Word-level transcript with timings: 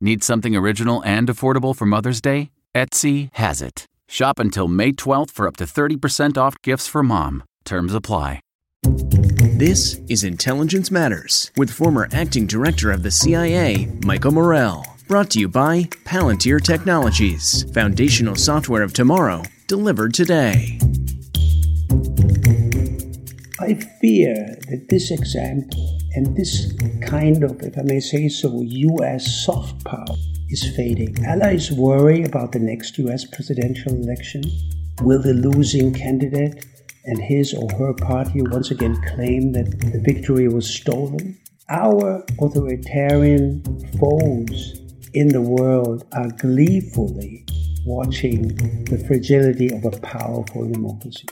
Need 0.00 0.22
something 0.22 0.54
original 0.54 1.02
and 1.04 1.28
affordable 1.28 1.74
for 1.74 1.84
Mother's 1.84 2.20
Day? 2.20 2.50
Etsy 2.72 3.30
has 3.32 3.60
it. 3.60 3.86
Shop 4.06 4.38
until 4.38 4.68
May 4.68 4.92
12th 4.92 5.32
for 5.32 5.48
up 5.48 5.56
to 5.56 5.64
30% 5.64 6.38
off 6.38 6.54
gifts 6.62 6.86
for 6.86 7.02
mom. 7.02 7.42
Terms 7.64 7.92
apply. 7.92 8.40
This 8.84 10.00
is 10.08 10.22
Intelligence 10.22 10.92
Matters 10.92 11.50
with 11.56 11.68
former 11.68 12.08
acting 12.12 12.46
director 12.46 12.92
of 12.92 13.02
the 13.02 13.10
CIA, 13.10 13.86
Michael 14.04 14.30
Morell. 14.30 14.84
Brought 15.08 15.30
to 15.30 15.40
you 15.40 15.48
by 15.48 15.82
Palantir 16.04 16.62
Technologies, 16.62 17.64
foundational 17.72 18.36
software 18.36 18.84
of 18.84 18.92
tomorrow, 18.92 19.42
delivered 19.66 20.14
today. 20.14 20.78
I 23.60 23.74
fear 23.74 24.56
that 24.68 24.86
this 24.88 25.10
example 25.10 25.98
and 26.14 26.36
this 26.36 26.72
kind 27.04 27.42
of, 27.42 27.60
if 27.60 27.76
I 27.76 27.82
may 27.82 27.98
say 27.98 28.28
so, 28.28 28.62
US 28.62 29.44
soft 29.44 29.84
power 29.84 30.16
is 30.48 30.76
fading. 30.76 31.16
Allies 31.24 31.72
worry 31.72 32.22
about 32.22 32.52
the 32.52 32.60
next 32.60 32.96
US 32.98 33.24
presidential 33.24 33.94
election. 33.94 34.44
Will 35.02 35.20
the 35.20 35.34
losing 35.34 35.92
candidate 35.92 36.66
and 37.06 37.20
his 37.20 37.52
or 37.52 37.68
her 37.72 37.94
party 37.94 38.42
once 38.42 38.70
again 38.70 38.94
claim 39.08 39.50
that 39.54 39.68
the 39.80 40.02
victory 40.04 40.46
was 40.46 40.72
stolen? 40.72 41.36
Our 41.68 42.24
authoritarian 42.40 43.64
foes 43.98 44.80
in 45.14 45.28
the 45.30 45.42
world 45.42 46.06
are 46.12 46.30
gleefully 46.30 47.44
watching 47.84 48.54
the 48.84 49.02
fragility 49.08 49.68
of 49.74 49.84
a 49.84 49.98
powerful 49.98 50.70
democracy. 50.70 51.26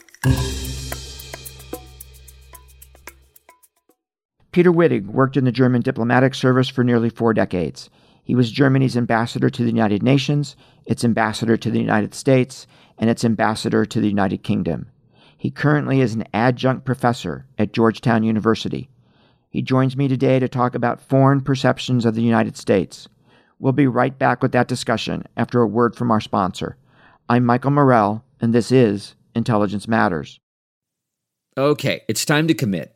Peter 4.57 4.73
Wittig 4.73 5.05
worked 5.05 5.37
in 5.37 5.45
the 5.45 5.53
German 5.53 5.83
diplomatic 5.83 6.35
service 6.35 6.71
for 6.71 6.83
nearly 6.83 7.11
four 7.11 7.35
decades. 7.35 7.91
He 8.25 8.35
was 8.35 8.51
Germany's 8.51 8.97
ambassador 8.97 9.51
to 9.51 9.63
the 9.63 9.69
United 9.69 10.03
Nations, 10.03 10.57
its 10.87 11.05
ambassador 11.05 11.59
to 11.59 11.71
the 11.71 11.79
United 11.79 12.15
States, 12.15 12.67
and 12.97 13.11
its 13.11 13.23
ambassador 13.23 13.85
to 13.85 14.01
the 14.01 14.09
United 14.09 14.43
Kingdom. 14.43 14.91
He 15.37 15.51
currently 15.51 16.01
is 16.01 16.15
an 16.15 16.25
adjunct 16.33 16.87
professor 16.87 17.45
at 17.59 17.75
Georgetown 17.75 18.23
University. 18.23 18.89
He 19.51 19.61
joins 19.61 19.95
me 19.95 20.09
today 20.09 20.39
to 20.39 20.49
talk 20.49 20.75
about 20.75 21.03
foreign 21.03 21.43
perceptions 21.43 22.07
of 22.07 22.15
the 22.15 22.23
United 22.23 22.57
States. 22.57 23.09
We'll 23.59 23.75
be 23.75 23.87
right 23.87 24.19
back 24.19 24.43
with 24.43 24.53
that 24.53 24.69
discussion 24.69 25.27
after 25.37 25.61
a 25.61 25.67
word 25.67 25.95
from 25.95 26.11
our 26.11 26.23
sponsor. 26.23 26.79
I'm 27.29 27.45
Michael 27.45 27.73
Morell, 27.73 28.25
and 28.41 28.55
this 28.55 28.73
is 28.73 29.17
Intelligence 29.35 29.87
Matters. 29.87 30.41
Okay, 31.59 32.05
it's 32.09 32.25
time 32.25 32.49
to 32.49 32.55
commit. 32.55 32.96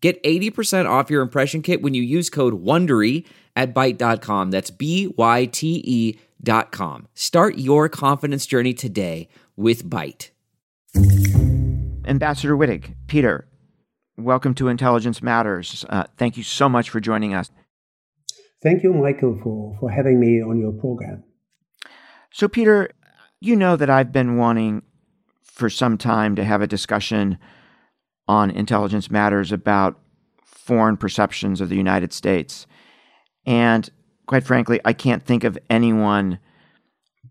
Get 0.00 0.22
80% 0.22 0.88
off 0.88 1.10
your 1.10 1.22
impression 1.22 1.62
kit 1.62 1.82
when 1.82 1.94
you 1.94 2.02
use 2.02 2.28
code 2.28 2.62
WONDERY 2.62 3.26
at 3.54 3.74
Byte.com. 3.74 4.50
That's 4.50 4.70
B-Y-T-E 4.70 6.18
dot 6.42 6.70
com. 6.70 7.08
Start 7.14 7.58
your 7.58 7.88
confidence 7.88 8.46
journey 8.46 8.74
today 8.74 9.28
with 9.56 9.88
Byte. 9.88 10.30
Ambassador 12.06 12.56
Wittig, 12.56 12.94
Peter, 13.06 13.48
welcome 14.16 14.54
to 14.54 14.68
Intelligence 14.68 15.22
Matters. 15.22 15.84
Uh, 15.88 16.04
thank 16.16 16.36
you 16.36 16.42
so 16.42 16.68
much 16.68 16.90
for 16.90 17.00
joining 17.00 17.34
us. 17.34 17.50
Thank 18.62 18.82
you, 18.82 18.92
Michael, 18.92 19.38
for, 19.42 19.76
for 19.80 19.90
having 19.90 20.20
me 20.20 20.42
on 20.42 20.58
your 20.58 20.72
program. 20.72 21.24
So, 22.32 22.48
Peter, 22.48 22.90
you 23.40 23.56
know 23.56 23.76
that 23.76 23.90
I've 23.90 24.12
been 24.12 24.36
wanting 24.36 24.82
for 25.42 25.68
some 25.70 25.98
time 25.98 26.36
to 26.36 26.44
have 26.44 26.62
a 26.62 26.66
discussion 26.66 27.38
on 28.28 28.50
Intelligence 28.50 29.10
Matters 29.10 29.52
about 29.52 29.98
foreign 30.44 30.96
perceptions 30.96 31.60
of 31.60 31.68
the 31.68 31.76
United 31.76 32.12
States. 32.12 32.66
And 33.44 33.88
quite 34.26 34.44
frankly, 34.44 34.80
I 34.84 34.92
can't 34.92 35.22
think 35.22 35.44
of 35.44 35.58
anyone 35.70 36.40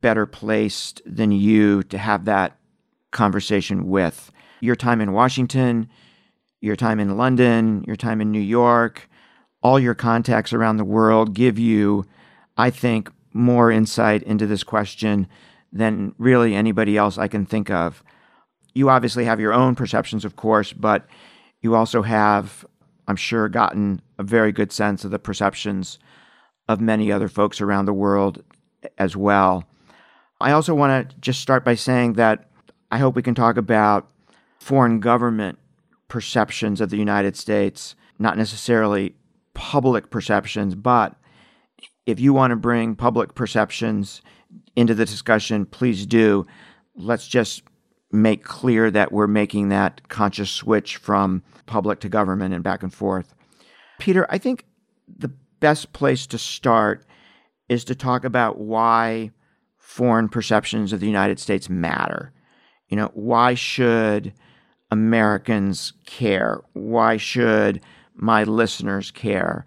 better 0.01 0.25
placed 0.25 1.01
than 1.06 1.31
you 1.31 1.83
to 1.83 1.97
have 1.97 2.25
that 2.25 2.57
conversation 3.11 3.89
with. 3.89 4.31
Your 4.61 4.75
time 4.75 5.01
in 5.01 5.11
Washington, 5.11 5.89
your 6.61 6.75
time 6.75 7.00
in 7.00 7.17
London, 7.17 7.83
your 7.85 7.95
time 7.95 8.22
in 8.22 8.31
New 8.31 8.39
York, 8.39 9.09
all 9.62 9.79
your 9.79 9.95
contacts 9.95 10.53
around 10.53 10.77
the 10.77 10.85
world 10.85 11.33
give 11.33 11.59
you, 11.59 12.06
I 12.56 12.69
think, 12.69 13.12
more 13.33 13.72
insight 13.72 14.23
into 14.23 14.47
this 14.47 14.63
question 14.63 15.27
than 15.73 16.16
really 16.17 16.56
anybody 16.56 16.95
else 16.97 17.17
I 17.17 17.27
can 17.27 17.45
think 17.45 17.69
of 17.69 18.03
you 18.75 18.90
obviously 18.90 19.25
have 19.25 19.40
your 19.40 19.53
own 19.53 19.74
perceptions, 19.74 20.25
of 20.25 20.36
course, 20.36 20.74
but 20.74 21.08
you 21.62 21.74
also 21.74 22.03
have, 22.03 22.66
I'm 23.08 23.16
sure, 23.16 23.50
gotten 23.50 24.02
a 24.19 24.24
very 24.24 24.52
good 24.52 24.72
sense 24.72 25.03
of 25.03 25.12
the 25.12 25.18
perceptions 25.18 25.97
of 26.68 26.81
many 26.81 27.12
other 27.12 27.30
folks 27.30 27.62
around 27.62 27.86
the 27.86 27.94
world 27.94 28.44
as 28.97 29.16
well. 29.16 29.63
I 30.41 30.52
also 30.52 30.75
want 30.75 31.10
to 31.10 31.16
just 31.19 31.39
start 31.39 31.63
by 31.63 31.75
saying 31.75 32.13
that 32.13 32.50
I 32.92 32.98
hope 32.98 33.16
we 33.16 33.24
can 33.24 33.33
talk 33.33 33.57
about 33.57 34.07
foreign 34.60 35.00
government 35.00 35.57
perceptions 36.07 36.81
of 36.81 36.89
the 36.89 36.98
United 36.98 37.36
States, 37.38 37.95
not 38.19 38.38
necessarily 38.38 39.16
public 39.54 40.10
perceptions, 40.10 40.75
but 40.75 41.16
if 42.06 42.19
you 42.19 42.33
want 42.33 42.51
to 42.51 42.57
bring 42.57 42.95
public 42.95 43.36
perceptions 43.36 44.21
into 44.75 44.94
the 44.94 45.06
discussion, 45.06 45.66
please 45.66 46.06
do. 46.06 46.45
Let's 46.95 47.28
just 47.28 47.63
make 48.15 48.44
clear 48.44 48.89
that 48.91 49.12
we're 49.12 49.27
making 49.27 49.69
that 49.69 50.07
conscious 50.09 50.50
switch 50.50 50.97
from 50.97 51.44
public 51.65 52.00
to 52.01 52.09
government 52.09 52.53
and 52.53 52.63
back 52.63 52.83
and 52.83 52.94
forth. 52.94 53.33
Peter, 54.00 54.25
I 54.29 54.38
think 54.38 54.65
the 55.07 55.31
best 55.59 55.94
place 55.94 56.27
to 56.27 56.38
start 56.38 57.06
is 57.69 57.83
to 57.85 57.95
talk 57.95 58.23
about 58.23 58.59
why 58.59 59.31
foreign 59.77 60.29
perceptions 60.29 60.94
of 60.94 61.00
the 61.00 61.07
United 61.07 61.39
States 61.39 61.69
matter. 61.69 62.33
You 62.89 62.97
know, 62.97 63.12
why 63.13 63.53
should 63.53 64.33
Americans 64.91 65.94
care? 66.06 66.61
Why 66.73 67.18
should 67.18 67.81
my 68.15 68.44
listeners 68.44 69.11
care? 69.11 69.65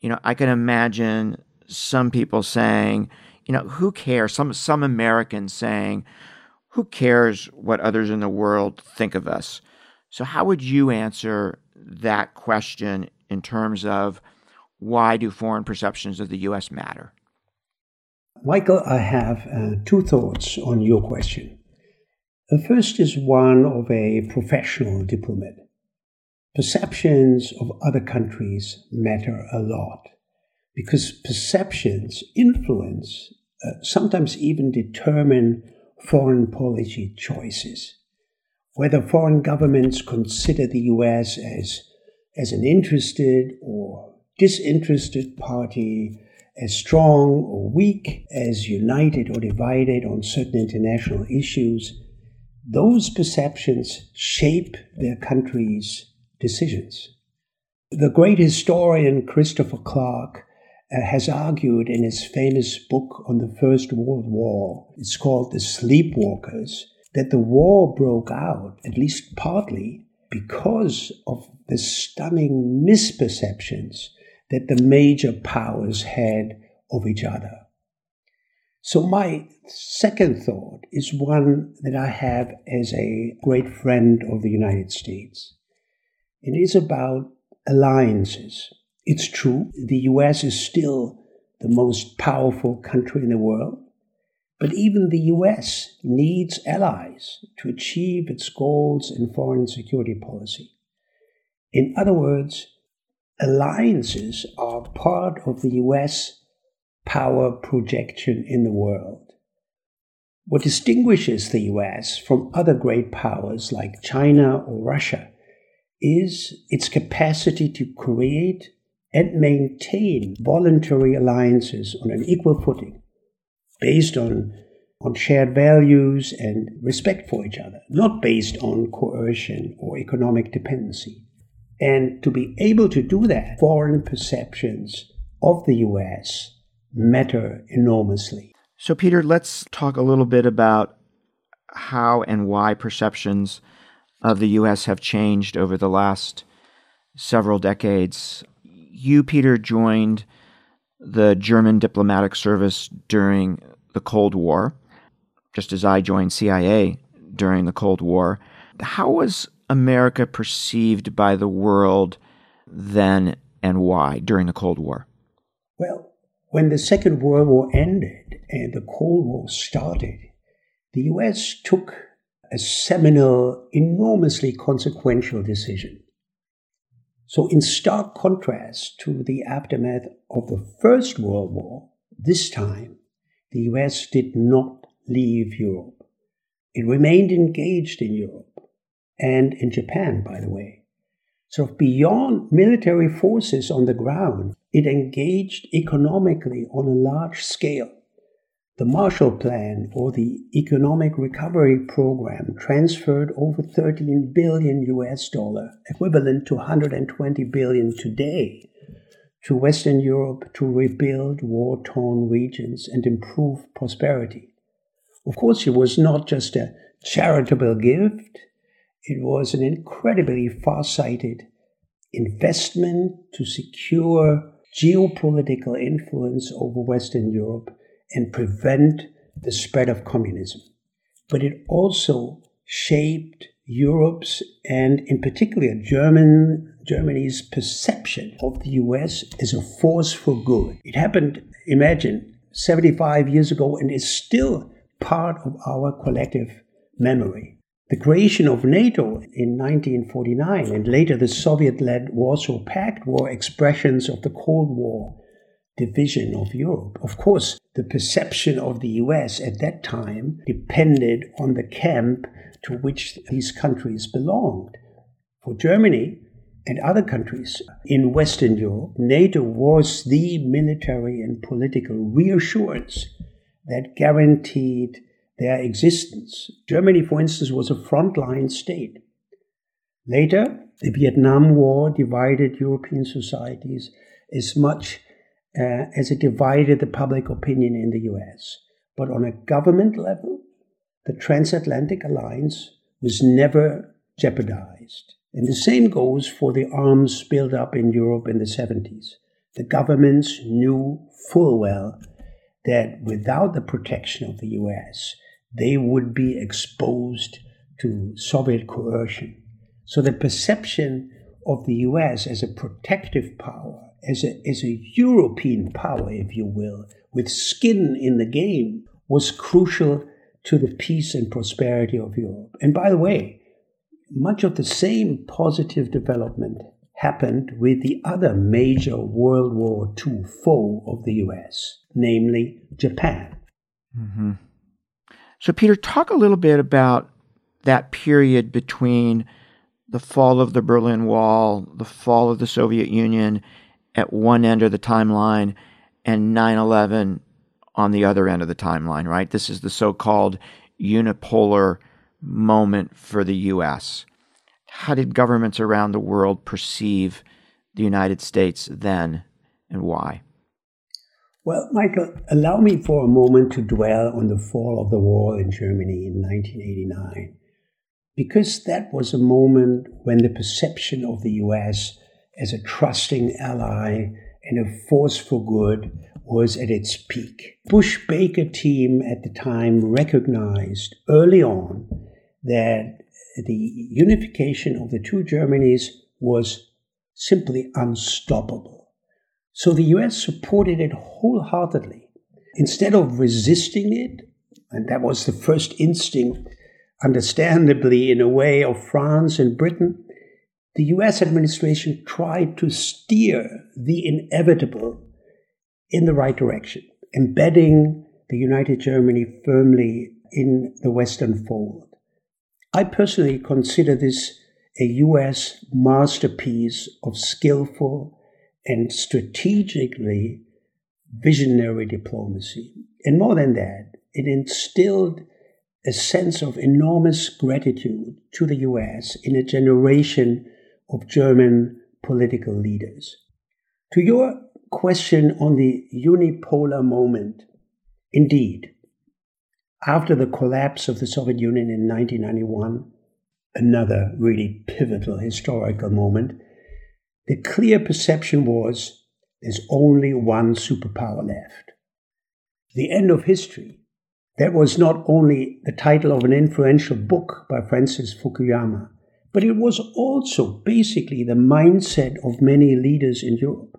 You 0.00 0.08
know, 0.08 0.18
I 0.24 0.34
can 0.34 0.48
imagine 0.48 1.42
some 1.66 2.10
people 2.10 2.42
saying, 2.42 3.10
you 3.44 3.52
know, 3.52 3.68
who 3.68 3.92
cares? 3.92 4.32
Some 4.32 4.52
some 4.52 4.82
Americans 4.82 5.52
saying, 5.52 6.04
who 6.76 6.84
cares 6.84 7.46
what 7.54 7.80
others 7.80 8.10
in 8.10 8.20
the 8.20 8.28
world 8.28 8.82
think 8.82 9.14
of 9.14 9.26
us? 9.26 9.62
So 10.10 10.24
how 10.24 10.44
would 10.44 10.62
you 10.62 10.90
answer 10.90 11.58
that 11.74 12.34
question 12.34 13.08
in 13.30 13.40
terms 13.40 13.86
of 13.86 14.20
why 14.78 15.16
do 15.16 15.30
foreign 15.30 15.64
perceptions 15.64 16.20
of 16.20 16.28
the 16.28 16.36
US 16.40 16.70
matter? 16.70 17.14
Michael, 18.44 18.82
I 18.84 18.98
have 18.98 19.46
uh, 19.46 19.76
two 19.86 20.02
thoughts 20.02 20.58
on 20.58 20.82
your 20.82 21.00
question. 21.00 21.58
The 22.50 22.62
first 22.68 23.00
is 23.00 23.16
one 23.16 23.64
of 23.64 23.90
a 23.90 24.28
professional 24.30 25.02
diplomat. 25.06 25.54
Perceptions 26.54 27.54
of 27.58 27.70
other 27.88 28.00
countries 28.00 28.84
matter 28.92 29.46
a 29.50 29.60
lot 29.60 30.02
because 30.74 31.10
perceptions 31.24 32.22
influence, 32.36 33.32
uh, 33.64 33.82
sometimes 33.82 34.36
even 34.36 34.70
determine 34.70 35.62
foreign 36.04 36.46
policy 36.46 37.14
choices. 37.16 37.96
Whether 38.74 39.00
foreign 39.00 39.42
governments 39.42 40.02
consider 40.02 40.66
the 40.66 40.80
US 40.80 41.38
as, 41.38 41.82
as 42.36 42.52
an 42.52 42.64
interested 42.64 43.52
or 43.62 44.14
disinterested 44.38 45.36
party, 45.36 46.20
as 46.58 46.74
strong 46.74 47.44
or 47.44 47.70
weak, 47.70 48.26
as 48.30 48.68
united 48.68 49.30
or 49.34 49.40
divided 49.40 50.04
on 50.04 50.22
certain 50.22 50.60
international 50.60 51.26
issues, 51.30 52.00
those 52.68 53.10
perceptions 53.10 54.10
shape 54.14 54.76
their 54.96 55.16
country's 55.16 56.12
decisions. 56.40 57.08
The 57.90 58.10
great 58.10 58.38
historian 58.38 59.26
Christopher 59.26 59.78
Clark 59.78 60.45
Uh, 60.92 61.04
has 61.04 61.28
argued 61.28 61.88
in 61.88 62.04
his 62.04 62.24
famous 62.24 62.78
book 62.78 63.24
on 63.28 63.38
the 63.38 63.56
First 63.60 63.92
World 63.92 64.26
War, 64.28 64.86
it's 64.96 65.16
called 65.16 65.50
The 65.50 65.58
Sleepwalkers, 65.58 66.82
that 67.12 67.30
the 67.30 67.40
war 67.40 67.92
broke 67.92 68.30
out, 68.30 68.78
at 68.86 68.96
least 68.96 69.34
partly, 69.34 70.04
because 70.30 71.10
of 71.26 71.44
the 71.68 71.76
stunning 71.76 72.86
misperceptions 72.88 74.10
that 74.50 74.68
the 74.68 74.80
major 74.80 75.32
powers 75.32 76.02
had 76.02 76.60
of 76.92 77.04
each 77.04 77.24
other. 77.24 77.66
So, 78.80 79.02
my 79.02 79.48
second 79.66 80.44
thought 80.44 80.82
is 80.92 81.12
one 81.12 81.74
that 81.80 81.96
I 81.96 82.06
have 82.06 82.52
as 82.68 82.94
a 82.94 83.36
great 83.42 83.68
friend 83.68 84.22
of 84.30 84.42
the 84.42 84.50
United 84.50 84.92
States. 84.92 85.56
It 86.42 86.52
is 86.52 86.76
about 86.76 87.32
alliances. 87.68 88.72
It's 89.06 89.30
true, 89.30 89.70
the 89.76 89.98
US 90.10 90.42
is 90.42 90.58
still 90.58 91.24
the 91.60 91.68
most 91.68 92.18
powerful 92.18 92.76
country 92.78 93.22
in 93.22 93.28
the 93.28 93.38
world, 93.38 93.78
but 94.58 94.74
even 94.74 95.08
the 95.08 95.30
US 95.32 95.96
needs 96.02 96.58
allies 96.66 97.38
to 97.58 97.68
achieve 97.68 98.28
its 98.28 98.48
goals 98.48 99.12
in 99.16 99.32
foreign 99.32 99.68
security 99.68 100.16
policy. 100.20 100.72
In 101.72 101.94
other 101.96 102.12
words, 102.12 102.66
alliances 103.40 104.44
are 104.58 104.82
part 104.90 105.40
of 105.46 105.62
the 105.62 105.70
US 105.74 106.42
power 107.04 107.52
projection 107.52 108.44
in 108.48 108.64
the 108.64 108.72
world. 108.72 109.30
What 110.46 110.62
distinguishes 110.62 111.50
the 111.50 111.62
US 111.72 112.18
from 112.18 112.50
other 112.54 112.74
great 112.74 113.12
powers 113.12 113.70
like 113.70 114.02
China 114.02 114.58
or 114.58 114.82
Russia 114.82 115.30
is 116.00 116.64
its 116.70 116.88
capacity 116.88 117.70
to 117.72 117.92
create 117.96 118.72
and 119.16 119.40
maintain 119.40 120.36
voluntary 120.40 121.14
alliances 121.14 121.96
on 122.02 122.10
an 122.10 122.22
equal 122.24 122.60
footing 122.60 123.02
based 123.80 124.14
on, 124.14 124.52
on 125.00 125.14
shared 125.14 125.54
values 125.54 126.34
and 126.38 126.68
respect 126.82 127.26
for 127.30 127.46
each 127.46 127.56
other, 127.56 127.80
not 127.88 128.20
based 128.20 128.58
on 128.58 128.90
coercion 128.90 129.74
or 129.80 129.96
economic 129.96 130.52
dependency. 130.52 131.16
And 131.80 132.22
to 132.24 132.30
be 132.30 132.54
able 132.58 132.90
to 132.90 133.00
do 133.00 133.26
that, 133.26 133.58
foreign 133.58 134.02
perceptions 134.02 135.10
of 135.42 135.64
the 135.64 135.76
US 135.76 136.54
matter 136.92 137.64
enormously. 137.68 138.52
So, 138.76 138.94
Peter, 138.94 139.22
let's 139.22 139.64
talk 139.70 139.96
a 139.96 140.02
little 140.02 140.26
bit 140.26 140.44
about 140.44 140.98
how 141.72 142.22
and 142.24 142.48
why 142.48 142.74
perceptions 142.74 143.62
of 144.20 144.40
the 144.40 144.48
US 144.60 144.84
have 144.84 145.00
changed 145.00 145.56
over 145.56 145.78
the 145.78 145.88
last 145.88 146.44
several 147.16 147.58
decades 147.58 148.44
you, 149.06 149.22
Peter, 149.22 149.56
joined 149.56 150.24
the 151.00 151.34
German 151.34 151.78
diplomatic 151.78 152.34
service 152.34 152.88
during 153.08 153.60
the 153.92 154.00
Cold 154.00 154.34
War, 154.34 154.74
just 155.52 155.72
as 155.72 155.84
I 155.84 156.00
joined 156.00 156.32
CIA 156.32 156.98
during 157.34 157.64
the 157.64 157.72
Cold 157.72 158.00
War. 158.00 158.38
How 158.80 159.10
was 159.10 159.48
America 159.68 160.26
perceived 160.26 161.16
by 161.16 161.36
the 161.36 161.48
world 161.48 162.18
then 162.66 163.36
and 163.62 163.80
why 163.80 164.18
during 164.18 164.46
the 164.46 164.52
Cold 164.52 164.78
War? 164.78 165.06
Well, 165.78 166.12
when 166.48 166.68
the 166.68 166.78
Second 166.78 167.20
World 167.20 167.48
War 167.48 167.68
ended 167.74 168.40
and 168.48 168.72
the 168.72 168.80
Cold 168.80 169.26
War 169.26 169.48
started, 169.48 170.18
the 170.92 171.02
US 171.02 171.60
took 171.62 171.94
a 172.52 172.58
seminal, 172.58 173.68
enormously 173.72 174.52
consequential 174.52 175.42
decision. 175.42 176.00
So, 177.28 177.48
in 177.48 177.60
stark 177.60 178.14
contrast 178.14 179.00
to 179.00 179.24
the 179.24 179.42
aftermath 179.42 180.06
of 180.30 180.46
the 180.46 180.64
First 180.80 181.18
World 181.18 181.52
War, 181.52 181.88
this 182.16 182.48
time 182.50 182.98
the 183.50 183.62
US 183.72 184.06
did 184.06 184.36
not 184.36 184.86
leave 185.08 185.58
Europe. 185.58 186.04
It 186.72 186.86
remained 186.86 187.32
engaged 187.32 188.00
in 188.00 188.14
Europe 188.14 188.60
and 189.18 189.54
in 189.54 189.72
Japan, 189.72 190.22
by 190.22 190.40
the 190.40 190.48
way. 190.48 190.84
So, 191.48 191.66
beyond 191.66 192.52
military 192.52 193.08
forces 193.08 193.70
on 193.70 193.86
the 193.86 193.94
ground, 193.94 194.54
it 194.72 194.86
engaged 194.86 195.66
economically 195.74 196.66
on 196.70 196.86
a 196.86 196.90
large 196.90 197.42
scale 197.42 197.90
the 198.78 198.84
Marshall 198.84 199.30
Plan 199.38 199.90
or 199.94 200.12
the 200.12 200.38
Economic 200.54 201.16
Recovery 201.16 201.78
Program 201.78 202.54
transferred 202.58 203.32
over 203.34 203.62
13 203.62 204.32
billion 204.34 204.82
US 204.82 205.30
dollar, 205.30 205.70
equivalent 205.88 206.46
to 206.48 206.56
120 206.56 207.44
billion 207.44 207.96
today, 207.96 208.68
to 209.44 209.56
Western 209.56 210.00
Europe 210.00 210.52
to 210.54 210.70
rebuild 210.70 211.40
war 211.40 211.82
torn 211.84 212.28
regions 212.28 212.86
and 212.86 213.06
improve 213.06 213.64
prosperity. 213.74 214.52
Of 215.26 215.36
course, 215.36 215.66
it 215.66 215.74
was 215.74 215.96
not 215.96 216.28
just 216.28 216.54
a 216.54 216.74
charitable 217.02 217.76
gift, 217.76 218.38
it 219.04 219.22
was 219.22 219.54
an 219.54 219.62
incredibly 219.62 220.50
far 220.50 220.84
sighted 220.84 221.46
investment 222.12 223.16
to 223.34 223.46
secure 223.46 224.52
geopolitical 224.78 225.80
influence 225.80 226.52
over 226.54 226.80
Western 226.80 227.32
Europe 227.32 227.75
and 228.12 228.32
prevent 228.32 229.02
the 229.40 229.52
spread 229.52 229.88
of 229.88 230.04
communism. 230.04 230.60
But 231.28 231.42
it 231.42 231.64
also 231.68 232.42
shaped 232.64 233.48
Europe's 233.64 234.42
and 234.68 235.00
in 235.06 235.20
particular 235.20 235.74
German 235.82 236.72
Germany's 236.86 237.42
perception 237.42 238.36
of 238.40 238.62
the 238.62 238.70
US 238.70 239.24
as 239.40 239.52
a 239.52 239.60
force 239.60 240.12
for 240.12 240.40
good. 240.44 240.78
It 240.84 240.94
happened, 240.94 241.42
imagine, 241.66 242.38
75 242.52 243.28
years 243.28 243.50
ago 243.50 243.76
and 243.76 243.90
is 243.90 244.08
still 244.08 244.70
part 245.00 245.36
of 245.44 245.56
our 245.66 245.92
collective 246.04 246.62
memory. 246.98 247.58
The 247.90 247.96
creation 247.96 248.48
of 248.48 248.64
NATO 248.64 249.20
in 249.32 249.58
1949 249.58 250.72
and 250.72 250.88
later 250.88 251.16
the 251.16 251.28
Soviet 251.28 251.80
led 251.80 252.10
Warsaw 252.12 252.64
Pact 252.64 253.06
were 253.06 253.28
expressions 253.28 254.08
of 254.08 254.22
the 254.22 254.30
Cold 254.30 254.76
War 254.76 255.16
division 255.76 256.34
of 256.34 256.54
Europe. 256.54 256.98
Of 257.02 257.16
course, 257.18 257.58
the 257.74 257.84
perception 257.84 258.58
of 258.58 258.80
the 258.80 258.88
US 259.04 259.40
at 259.40 259.60
that 259.60 259.82
time 259.82 260.40
depended 260.46 261.24
on 261.38 261.54
the 261.54 261.62
camp 261.62 262.26
to 262.64 262.74
which 262.78 263.18
these 263.28 263.52
countries 263.52 264.06
belonged. 264.06 264.76
For 265.44 265.54
Germany 265.54 266.18
and 266.66 266.80
other 266.80 267.02
countries 267.02 267.62
in 267.84 268.12
Western 268.12 268.56
Europe, 268.56 268.94
NATO 268.96 269.42
was 269.42 270.04
the 270.04 270.38
military 270.38 271.20
and 271.20 271.42
political 271.42 271.96
reassurance 271.96 273.06
that 273.66 273.94
guaranteed 273.96 274.98
their 275.38 275.60
existence. 275.60 276.50
Germany, 276.68 277.02
for 277.02 277.20
instance, 277.20 277.50
was 277.52 277.70
a 277.70 277.74
frontline 277.74 278.50
state. 278.50 278.98
Later, 280.08 280.58
the 280.80 280.90
Vietnam 280.90 281.54
War 281.54 281.90
divided 281.90 282.58
European 282.60 283.04
societies 283.04 283.90
as 284.32 284.56
much 284.56 285.00
uh, 285.58 285.86
as 285.96 286.10
it 286.10 286.18
divided 286.18 286.80
the 286.80 286.86
public 286.86 287.28
opinion 287.28 287.74
in 287.74 287.90
the 287.90 288.10
US. 288.10 288.58
But 288.96 289.10
on 289.10 289.24
a 289.24 289.32
government 289.32 289.96
level, 289.96 290.40
the 291.06 291.12
transatlantic 291.12 292.02
alliance 292.04 292.72
was 293.00 293.22
never 293.22 293.94
jeopardized. 294.18 295.14
And 295.34 295.46
the 295.46 295.54
same 295.54 295.90
goes 295.90 296.26
for 296.26 296.52
the 296.52 296.66
arms 296.72 297.22
built 297.24 297.52
up 297.52 297.76
in 297.76 297.92
Europe 297.92 298.26
in 298.26 298.38
the 298.38 298.44
70s. 298.44 299.16
The 299.54 299.64
governments 299.64 300.40
knew 300.44 301.06
full 301.30 301.58
well 301.58 302.00
that 302.64 303.00
without 303.02 303.54
the 303.54 303.60
protection 303.60 304.28
of 304.28 304.38
the 304.38 304.48
US, 304.48 305.14
they 305.56 305.76
would 305.76 306.14
be 306.14 306.38
exposed 306.38 307.38
to 307.80 308.12
Soviet 308.16 308.66
coercion. 308.66 309.42
So 309.84 310.02
the 310.02 310.12
perception 310.12 311.10
of 311.46 311.64
the 311.66 311.74
US 311.74 312.26
as 312.26 312.42
a 312.42 312.48
protective 312.48 313.38
power, 313.38 313.85
as 314.08 314.24
a, 314.24 314.40
as 314.48 314.62
a 314.62 314.80
European 314.94 315.72
power, 315.72 316.12
if 316.12 316.36
you 316.36 316.46
will, 316.46 316.86
with 317.12 317.28
skin 317.28 317.96
in 318.00 318.18
the 318.18 318.26
game, 318.26 318.84
was 319.08 319.30
crucial 319.30 320.04
to 320.44 320.58
the 320.58 320.74
peace 320.74 321.14
and 321.14 321.30
prosperity 321.30 321.98
of 321.98 322.16
Europe. 322.16 322.50
And 322.60 322.72
by 322.72 322.90
the 322.90 322.98
way, 322.98 323.40
much 324.10 324.44
of 324.44 324.54
the 324.54 324.64
same 324.64 325.24
positive 325.26 325.90
development 325.90 326.62
happened 326.94 327.52
with 327.58 327.82
the 327.82 328.00
other 328.04 328.34
major 328.34 328.96
World 328.96 329.54
War 329.54 329.92
II 330.06 330.24
foe 330.44 330.82
of 330.86 331.04
the 331.04 331.14
US, 331.14 331.80
namely 331.94 332.62
Japan. 332.76 333.36
Mm-hmm. 333.98 334.32
So, 335.40 335.52
Peter, 335.52 335.76
talk 335.76 336.10
a 336.10 336.16
little 336.16 336.36
bit 336.36 336.58
about 336.58 337.10
that 337.64 337.90
period 337.90 338.52
between 338.52 339.26
the 339.88 340.00
fall 340.00 340.40
of 340.40 340.52
the 340.52 340.62
Berlin 340.62 341.06
Wall, 341.06 341.66
the 341.74 341.84
fall 341.84 342.30
of 342.30 342.38
the 342.38 342.46
Soviet 342.46 342.88
Union 342.88 343.42
at 343.96 344.12
one 344.12 344.44
end 344.44 344.62
of 344.62 344.70
the 344.70 344.78
timeline, 344.78 345.54
and 346.04 346.32
9 346.32 346.58
11 346.58 347.20
on 347.74 347.90
the 347.90 348.04
other 348.04 348.28
end 348.28 348.42
of 348.42 348.48
the 348.48 348.54
timeline, 348.54 349.06
right? 349.06 349.30
This 349.30 349.50
is 349.50 349.60
the 349.60 349.70
so 349.70 349.92
called 349.92 350.38
unipolar 350.80 351.78
moment 352.20 352.96
for 352.96 353.24
the 353.24 353.34
U.S. 353.36 354.06
How 354.68 354.94
did 354.94 355.14
governments 355.14 355.58
around 355.58 355.92
the 355.92 356.00
world 356.00 356.44
perceive 356.44 357.24
the 357.74 357.82
United 357.82 358.20
States 358.20 358.68
then 358.70 359.24
and 359.68 359.82
why? 359.82 360.22
Well, 361.44 361.68
Michael, 361.72 362.14
allow 362.28 362.58
me 362.58 362.82
for 362.82 363.04
a 363.04 363.08
moment 363.08 363.52
to 363.52 363.62
dwell 363.62 364.12
on 364.14 364.28
the 364.28 364.38
fall 364.38 364.82
of 364.84 364.90
the 364.90 364.98
wall 364.98 365.38
in 365.38 365.50
Germany 365.50 366.06
in 366.06 366.20
1989 366.20 367.36
because 368.16 368.64
that 368.64 368.92
was 368.92 369.12
a 369.12 369.18
moment 369.18 369.86
when 370.02 370.18
the 370.18 370.30
perception 370.30 371.04
of 371.04 371.22
the 371.22 371.32
US 371.32 371.98
as 372.38 372.52
a 372.52 372.62
trusting 372.62 373.36
ally 373.38 374.12
and 374.44 374.58
a 374.58 374.78
force 374.88 375.16
for 375.16 375.44
good 375.44 375.90
was 376.24 376.56
at 376.56 376.70
its 376.70 376.96
peak. 376.96 377.58
Bush 377.66 377.98
Baker 378.08 378.44
team 378.44 379.00
at 379.02 379.22
the 379.22 379.32
time 379.32 379.84
recognized 379.84 380.96
early 381.08 381.42
on 381.42 381.88
that 382.42 382.98
the 383.36 383.88
unification 383.90 384.80
of 384.80 384.90
the 384.90 384.98
two 384.98 385.22
Germanys 385.22 385.86
was 386.20 386.70
simply 387.14 387.70
unstoppable. 387.74 388.88
So 389.52 389.72
the 389.72 389.84
US 389.84 390.22
supported 390.22 390.80
it 390.80 390.92
wholeheartedly. 390.92 392.08
Instead 392.56 392.94
of 392.94 393.18
resisting 393.18 393.92
it, 393.92 394.28
and 394.70 394.88
that 394.88 395.02
was 395.02 395.26
the 395.26 395.32
first 395.32 395.74
instinct 395.78 396.48
understandably, 397.04 398.10
in 398.10 398.20
a 398.20 398.28
way, 398.28 398.64
of 398.64 398.82
France 398.82 399.38
and 399.38 399.56
Britain, 399.56 400.02
the 400.76 400.84
US 400.84 401.22
administration 401.22 402.04
tried 402.06 402.56
to 402.58 402.70
steer 402.70 403.64
the 403.76 404.06
inevitable 404.06 405.02
in 405.90 406.04
the 406.04 406.14
right 406.14 406.36
direction, 406.36 406.82
embedding 407.14 408.06
the 408.28 408.36
United 408.36 408.80
Germany 408.80 409.24
firmly 409.44 410.10
in 410.32 410.74
the 410.82 410.90
Western 410.90 411.46
fold. 411.46 411.88
I 412.74 412.84
personally 412.84 413.38
consider 413.38 413.94
this 413.94 414.38
a 414.78 414.84
US 414.84 415.64
masterpiece 415.72 416.88
of 417.02 417.16
skillful 417.16 418.18
and 418.66 418.92
strategically 418.92 420.42
visionary 421.20 421.86
diplomacy. 421.86 422.74
And 423.04 423.18
more 423.18 423.34
than 423.34 423.54
that, 423.54 423.92
it 424.12 424.26
instilled 424.26 425.22
a 425.86 425.92
sense 425.92 426.42
of 426.42 426.58
enormous 426.58 427.30
gratitude 427.30 428.16
to 428.32 428.44
the 428.44 428.56
US 428.56 429.16
in 429.22 429.36
a 429.36 429.42
generation 429.42 430.50
of 430.90 431.08
German 431.08 431.80
political 432.04 432.54
leaders. 432.54 433.16
To 433.92 434.00
your 434.00 434.40
question 434.70 435.36
on 435.40 435.56
the 435.56 435.84
unipolar 435.94 436.84
moment, 436.84 437.42
indeed, 438.12 438.74
after 439.86 440.14
the 440.14 440.26
collapse 440.26 440.88
of 440.88 440.98
the 440.98 441.06
Soviet 441.06 441.38
Union 441.38 441.70
in 441.70 441.88
1991, 441.88 442.90
another 443.54 444.12
really 444.18 444.64
pivotal 444.66 445.18
historical 445.18 445.90
moment, 445.90 446.40
the 447.26 447.40
clear 447.42 447.80
perception 447.80 448.44
was 448.44 449.04
there's 449.42 449.60
only 449.70 450.14
one 450.14 450.54
superpower 450.54 451.26
left. 451.26 451.72
The 452.74 452.90
end 452.90 453.10
of 453.10 453.24
history 453.24 453.80
that 454.38 454.52
was 454.52 454.78
not 454.78 455.04
only 455.06 455.60
the 455.64 455.72
title 455.72 456.12
of 456.12 456.24
an 456.24 456.32
influential 456.32 456.96
book 456.96 457.46
by 457.48 457.60
Francis 457.62 458.14
Fukuyama, 458.14 458.90
but 459.36 459.44
it 459.44 459.56
was 459.56 459.78
also 459.94 460.50
basically 460.64 461.22
the 461.22 461.34
mindset 461.34 462.14
of 462.24 462.40
many 462.40 462.74
leaders 462.74 463.22
in 463.22 463.36
Europe. 463.36 463.78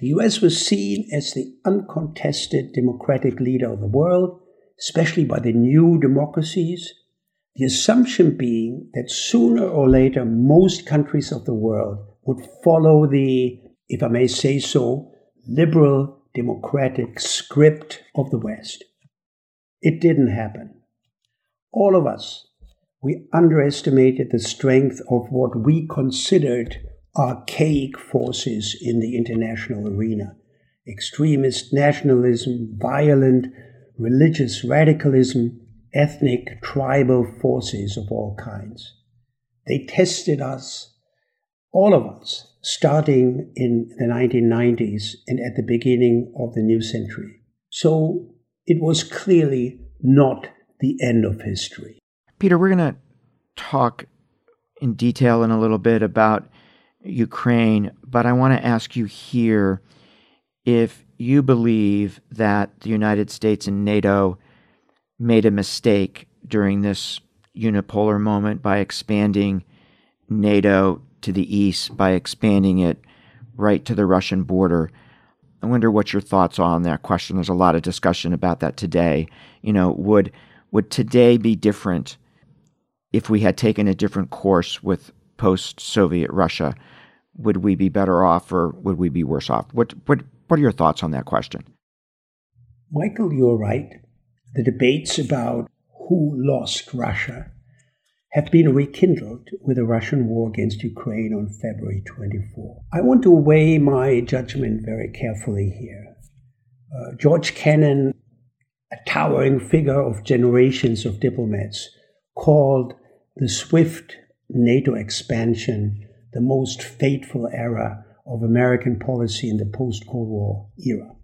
The 0.00 0.08
US 0.08 0.40
was 0.40 0.66
seen 0.66 1.08
as 1.12 1.34
the 1.34 1.54
uncontested 1.64 2.72
democratic 2.72 3.38
leader 3.38 3.72
of 3.72 3.78
the 3.78 3.86
world, 3.86 4.40
especially 4.76 5.24
by 5.24 5.38
the 5.38 5.52
new 5.52 6.00
democracies, 6.00 6.92
the 7.54 7.64
assumption 7.64 8.36
being 8.36 8.90
that 8.94 9.08
sooner 9.08 9.68
or 9.68 9.88
later 9.88 10.24
most 10.24 10.84
countries 10.84 11.30
of 11.30 11.44
the 11.44 11.54
world 11.54 12.04
would 12.24 12.44
follow 12.64 13.06
the, 13.06 13.56
if 13.88 14.02
I 14.02 14.08
may 14.08 14.26
say 14.26 14.58
so, 14.58 15.12
liberal 15.46 16.24
democratic 16.34 17.20
script 17.20 18.02
of 18.16 18.30
the 18.30 18.38
West. 18.40 18.82
It 19.80 20.00
didn't 20.00 20.34
happen. 20.34 20.74
All 21.72 21.94
of 21.94 22.04
us, 22.04 22.47
we 23.02 23.26
underestimated 23.32 24.30
the 24.30 24.38
strength 24.38 25.00
of 25.10 25.26
what 25.30 25.58
we 25.64 25.86
considered 25.86 26.76
archaic 27.16 27.98
forces 27.98 28.76
in 28.80 29.00
the 29.00 29.16
international 29.16 29.88
arena 29.88 30.36
extremist 30.88 31.72
nationalism, 31.72 32.74
violent 32.80 33.46
religious 33.98 34.64
radicalism, 34.64 35.60
ethnic, 35.94 36.62
tribal 36.62 37.26
forces 37.40 37.96
of 37.96 38.10
all 38.10 38.36
kinds. 38.42 38.94
They 39.66 39.84
tested 39.86 40.40
us, 40.40 40.94
all 41.72 41.94
of 41.94 42.06
us, 42.20 42.54
starting 42.62 43.52
in 43.54 43.90
the 43.98 44.06
1990s 44.06 45.14
and 45.26 45.38
at 45.40 45.56
the 45.56 45.62
beginning 45.62 46.32
of 46.38 46.54
the 46.54 46.62
new 46.62 46.80
century. 46.80 47.42
So 47.70 48.30
it 48.66 48.80
was 48.80 49.02
clearly 49.02 49.80
not 50.00 50.48
the 50.80 50.96
end 51.02 51.24
of 51.24 51.42
history. 51.42 51.97
Peter, 52.38 52.56
we're 52.56 52.74
going 52.74 52.94
to 52.94 52.96
talk 53.56 54.04
in 54.80 54.94
detail 54.94 55.42
in 55.42 55.50
a 55.50 55.58
little 55.58 55.78
bit 55.78 56.02
about 56.02 56.48
Ukraine, 57.02 57.90
but 58.04 58.26
I 58.26 58.32
want 58.32 58.56
to 58.56 58.64
ask 58.64 58.94
you 58.94 59.06
here 59.06 59.82
if 60.64 61.04
you 61.16 61.42
believe 61.42 62.20
that 62.30 62.80
the 62.80 62.90
United 62.90 63.30
States 63.30 63.66
and 63.66 63.84
NATO 63.84 64.38
made 65.18 65.46
a 65.46 65.50
mistake 65.50 66.28
during 66.46 66.82
this 66.82 67.20
unipolar 67.56 68.20
moment 68.20 68.62
by 68.62 68.78
expanding 68.78 69.64
NATO 70.28 71.02
to 71.22 71.32
the 71.32 71.56
east, 71.56 71.96
by 71.96 72.12
expanding 72.12 72.78
it 72.78 73.02
right 73.56 73.84
to 73.84 73.96
the 73.96 74.06
Russian 74.06 74.44
border. 74.44 74.90
I 75.60 75.66
wonder 75.66 75.90
what 75.90 76.12
your 76.12 76.22
thoughts 76.22 76.60
are 76.60 76.72
on 76.72 76.82
that 76.82 77.02
question. 77.02 77.34
There's 77.34 77.48
a 77.48 77.54
lot 77.54 77.74
of 77.74 77.82
discussion 77.82 78.32
about 78.32 78.60
that 78.60 78.76
today. 78.76 79.26
You 79.60 79.72
know, 79.72 79.90
would 79.90 80.30
would 80.70 80.90
today 80.90 81.36
be 81.36 81.56
different 81.56 82.16
if 83.12 83.30
we 83.30 83.40
had 83.40 83.56
taken 83.56 83.88
a 83.88 83.94
different 83.94 84.30
course 84.30 84.82
with 84.82 85.12
post-Soviet 85.36 86.30
Russia? 86.30 86.74
Would 87.36 87.58
we 87.58 87.74
be 87.76 87.88
better 87.88 88.24
off, 88.24 88.52
or 88.52 88.70
would 88.70 88.98
we 88.98 89.08
be 89.08 89.24
worse 89.24 89.48
off? 89.48 89.72
What 89.72 89.94
what 90.06 90.20
what 90.48 90.58
are 90.58 90.62
your 90.62 90.72
thoughts 90.72 91.02
on 91.02 91.12
that 91.12 91.24
question? 91.24 91.62
Michael, 92.90 93.32
you're 93.32 93.56
right. 93.56 93.88
The 94.54 94.64
debates 94.64 95.18
about 95.18 95.70
who 96.08 96.32
lost 96.36 96.92
Russia 96.94 97.50
have 98.32 98.50
been 98.50 98.74
rekindled 98.74 99.48
with 99.60 99.76
the 99.76 99.84
Russian 99.84 100.26
war 100.26 100.48
against 100.48 100.82
Ukraine 100.82 101.32
on 101.34 101.48
February 101.48 102.02
24. 102.06 102.82
I 102.92 103.00
want 103.00 103.22
to 103.22 103.30
weigh 103.30 103.78
my 103.78 104.20
judgment 104.20 104.84
very 104.84 105.08
carefully 105.10 105.70
here. 105.70 106.16
Uh, 106.94 107.16
George 107.16 107.54
Kennan, 107.54 108.14
a 108.92 108.96
towering 109.06 109.60
figure 109.60 110.00
of 110.00 110.24
generations 110.24 111.06
of 111.06 111.20
diplomats, 111.20 111.88
called 112.38 112.94
the 113.36 113.48
swift 113.48 114.16
NATO 114.48 114.94
expansion 114.94 116.06
the 116.32 116.40
most 116.40 116.82
fateful 116.82 117.48
era 117.52 118.04
of 118.26 118.42
American 118.42 118.98
policy 118.98 119.48
in 119.48 119.56
the 119.56 119.66
post 119.66 120.06
Cold 120.06 120.28
War 120.28 120.68
era. 120.78 121.14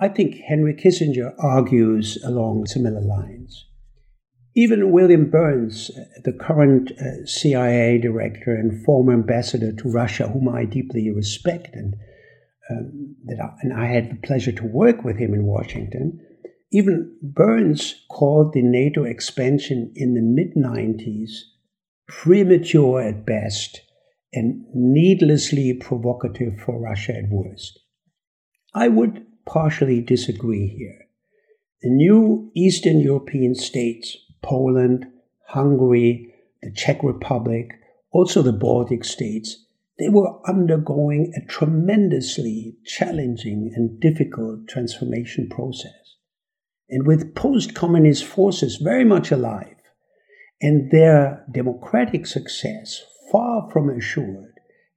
I 0.00 0.08
think 0.08 0.36
Henry 0.48 0.74
Kissinger 0.74 1.32
argues 1.38 2.18
along 2.24 2.66
similar 2.66 3.00
lines. 3.00 3.66
Even 4.56 4.92
William 4.92 5.30
Burns, 5.30 5.90
the 6.24 6.32
current 6.32 6.92
uh, 6.92 7.26
CIA 7.26 7.98
director 7.98 8.54
and 8.54 8.84
former 8.84 9.12
ambassador 9.12 9.72
to 9.72 9.90
Russia, 9.90 10.28
whom 10.28 10.48
I 10.48 10.64
deeply 10.64 11.10
respect 11.10 11.74
and 11.74 11.94
um, 12.70 13.16
that 13.24 13.40
I, 13.40 13.54
and 13.62 13.72
I 13.72 13.86
had 13.86 14.10
the 14.10 14.26
pleasure 14.26 14.52
to 14.52 14.64
work 14.66 15.04
with 15.04 15.16
him 15.16 15.34
in 15.34 15.44
Washington. 15.44 16.20
Even 16.74 17.16
Burns 17.22 18.04
called 18.08 18.52
the 18.52 18.60
NATO 18.60 19.04
expansion 19.04 19.92
in 19.94 20.14
the 20.14 20.20
mid 20.20 20.56
90s 20.56 21.30
premature 22.08 23.00
at 23.00 23.24
best 23.24 23.80
and 24.32 24.64
needlessly 24.74 25.72
provocative 25.74 26.58
for 26.58 26.80
Russia 26.80 27.16
at 27.16 27.30
worst. 27.30 27.78
I 28.74 28.88
would 28.88 29.24
partially 29.46 30.00
disagree 30.00 30.66
here. 30.66 31.06
The 31.82 31.90
new 31.90 32.50
Eastern 32.56 32.98
European 32.98 33.54
states, 33.54 34.16
Poland, 34.42 35.06
Hungary, 35.46 36.34
the 36.60 36.72
Czech 36.72 37.04
Republic, 37.04 37.70
also 38.10 38.42
the 38.42 38.52
Baltic 38.52 39.04
states, 39.04 39.64
they 40.00 40.08
were 40.08 40.40
undergoing 40.48 41.32
a 41.36 41.46
tremendously 41.46 42.78
challenging 42.84 43.70
and 43.76 44.00
difficult 44.00 44.66
transformation 44.66 45.48
process. 45.48 46.03
And 46.94 47.08
with 47.08 47.34
post 47.34 47.74
communist 47.74 48.24
forces 48.24 48.76
very 48.76 49.04
much 49.04 49.32
alive 49.32 49.74
and 50.62 50.92
their 50.92 51.44
democratic 51.52 52.24
success 52.24 53.02
far 53.32 53.68
from 53.72 53.90
assured, 53.90 54.52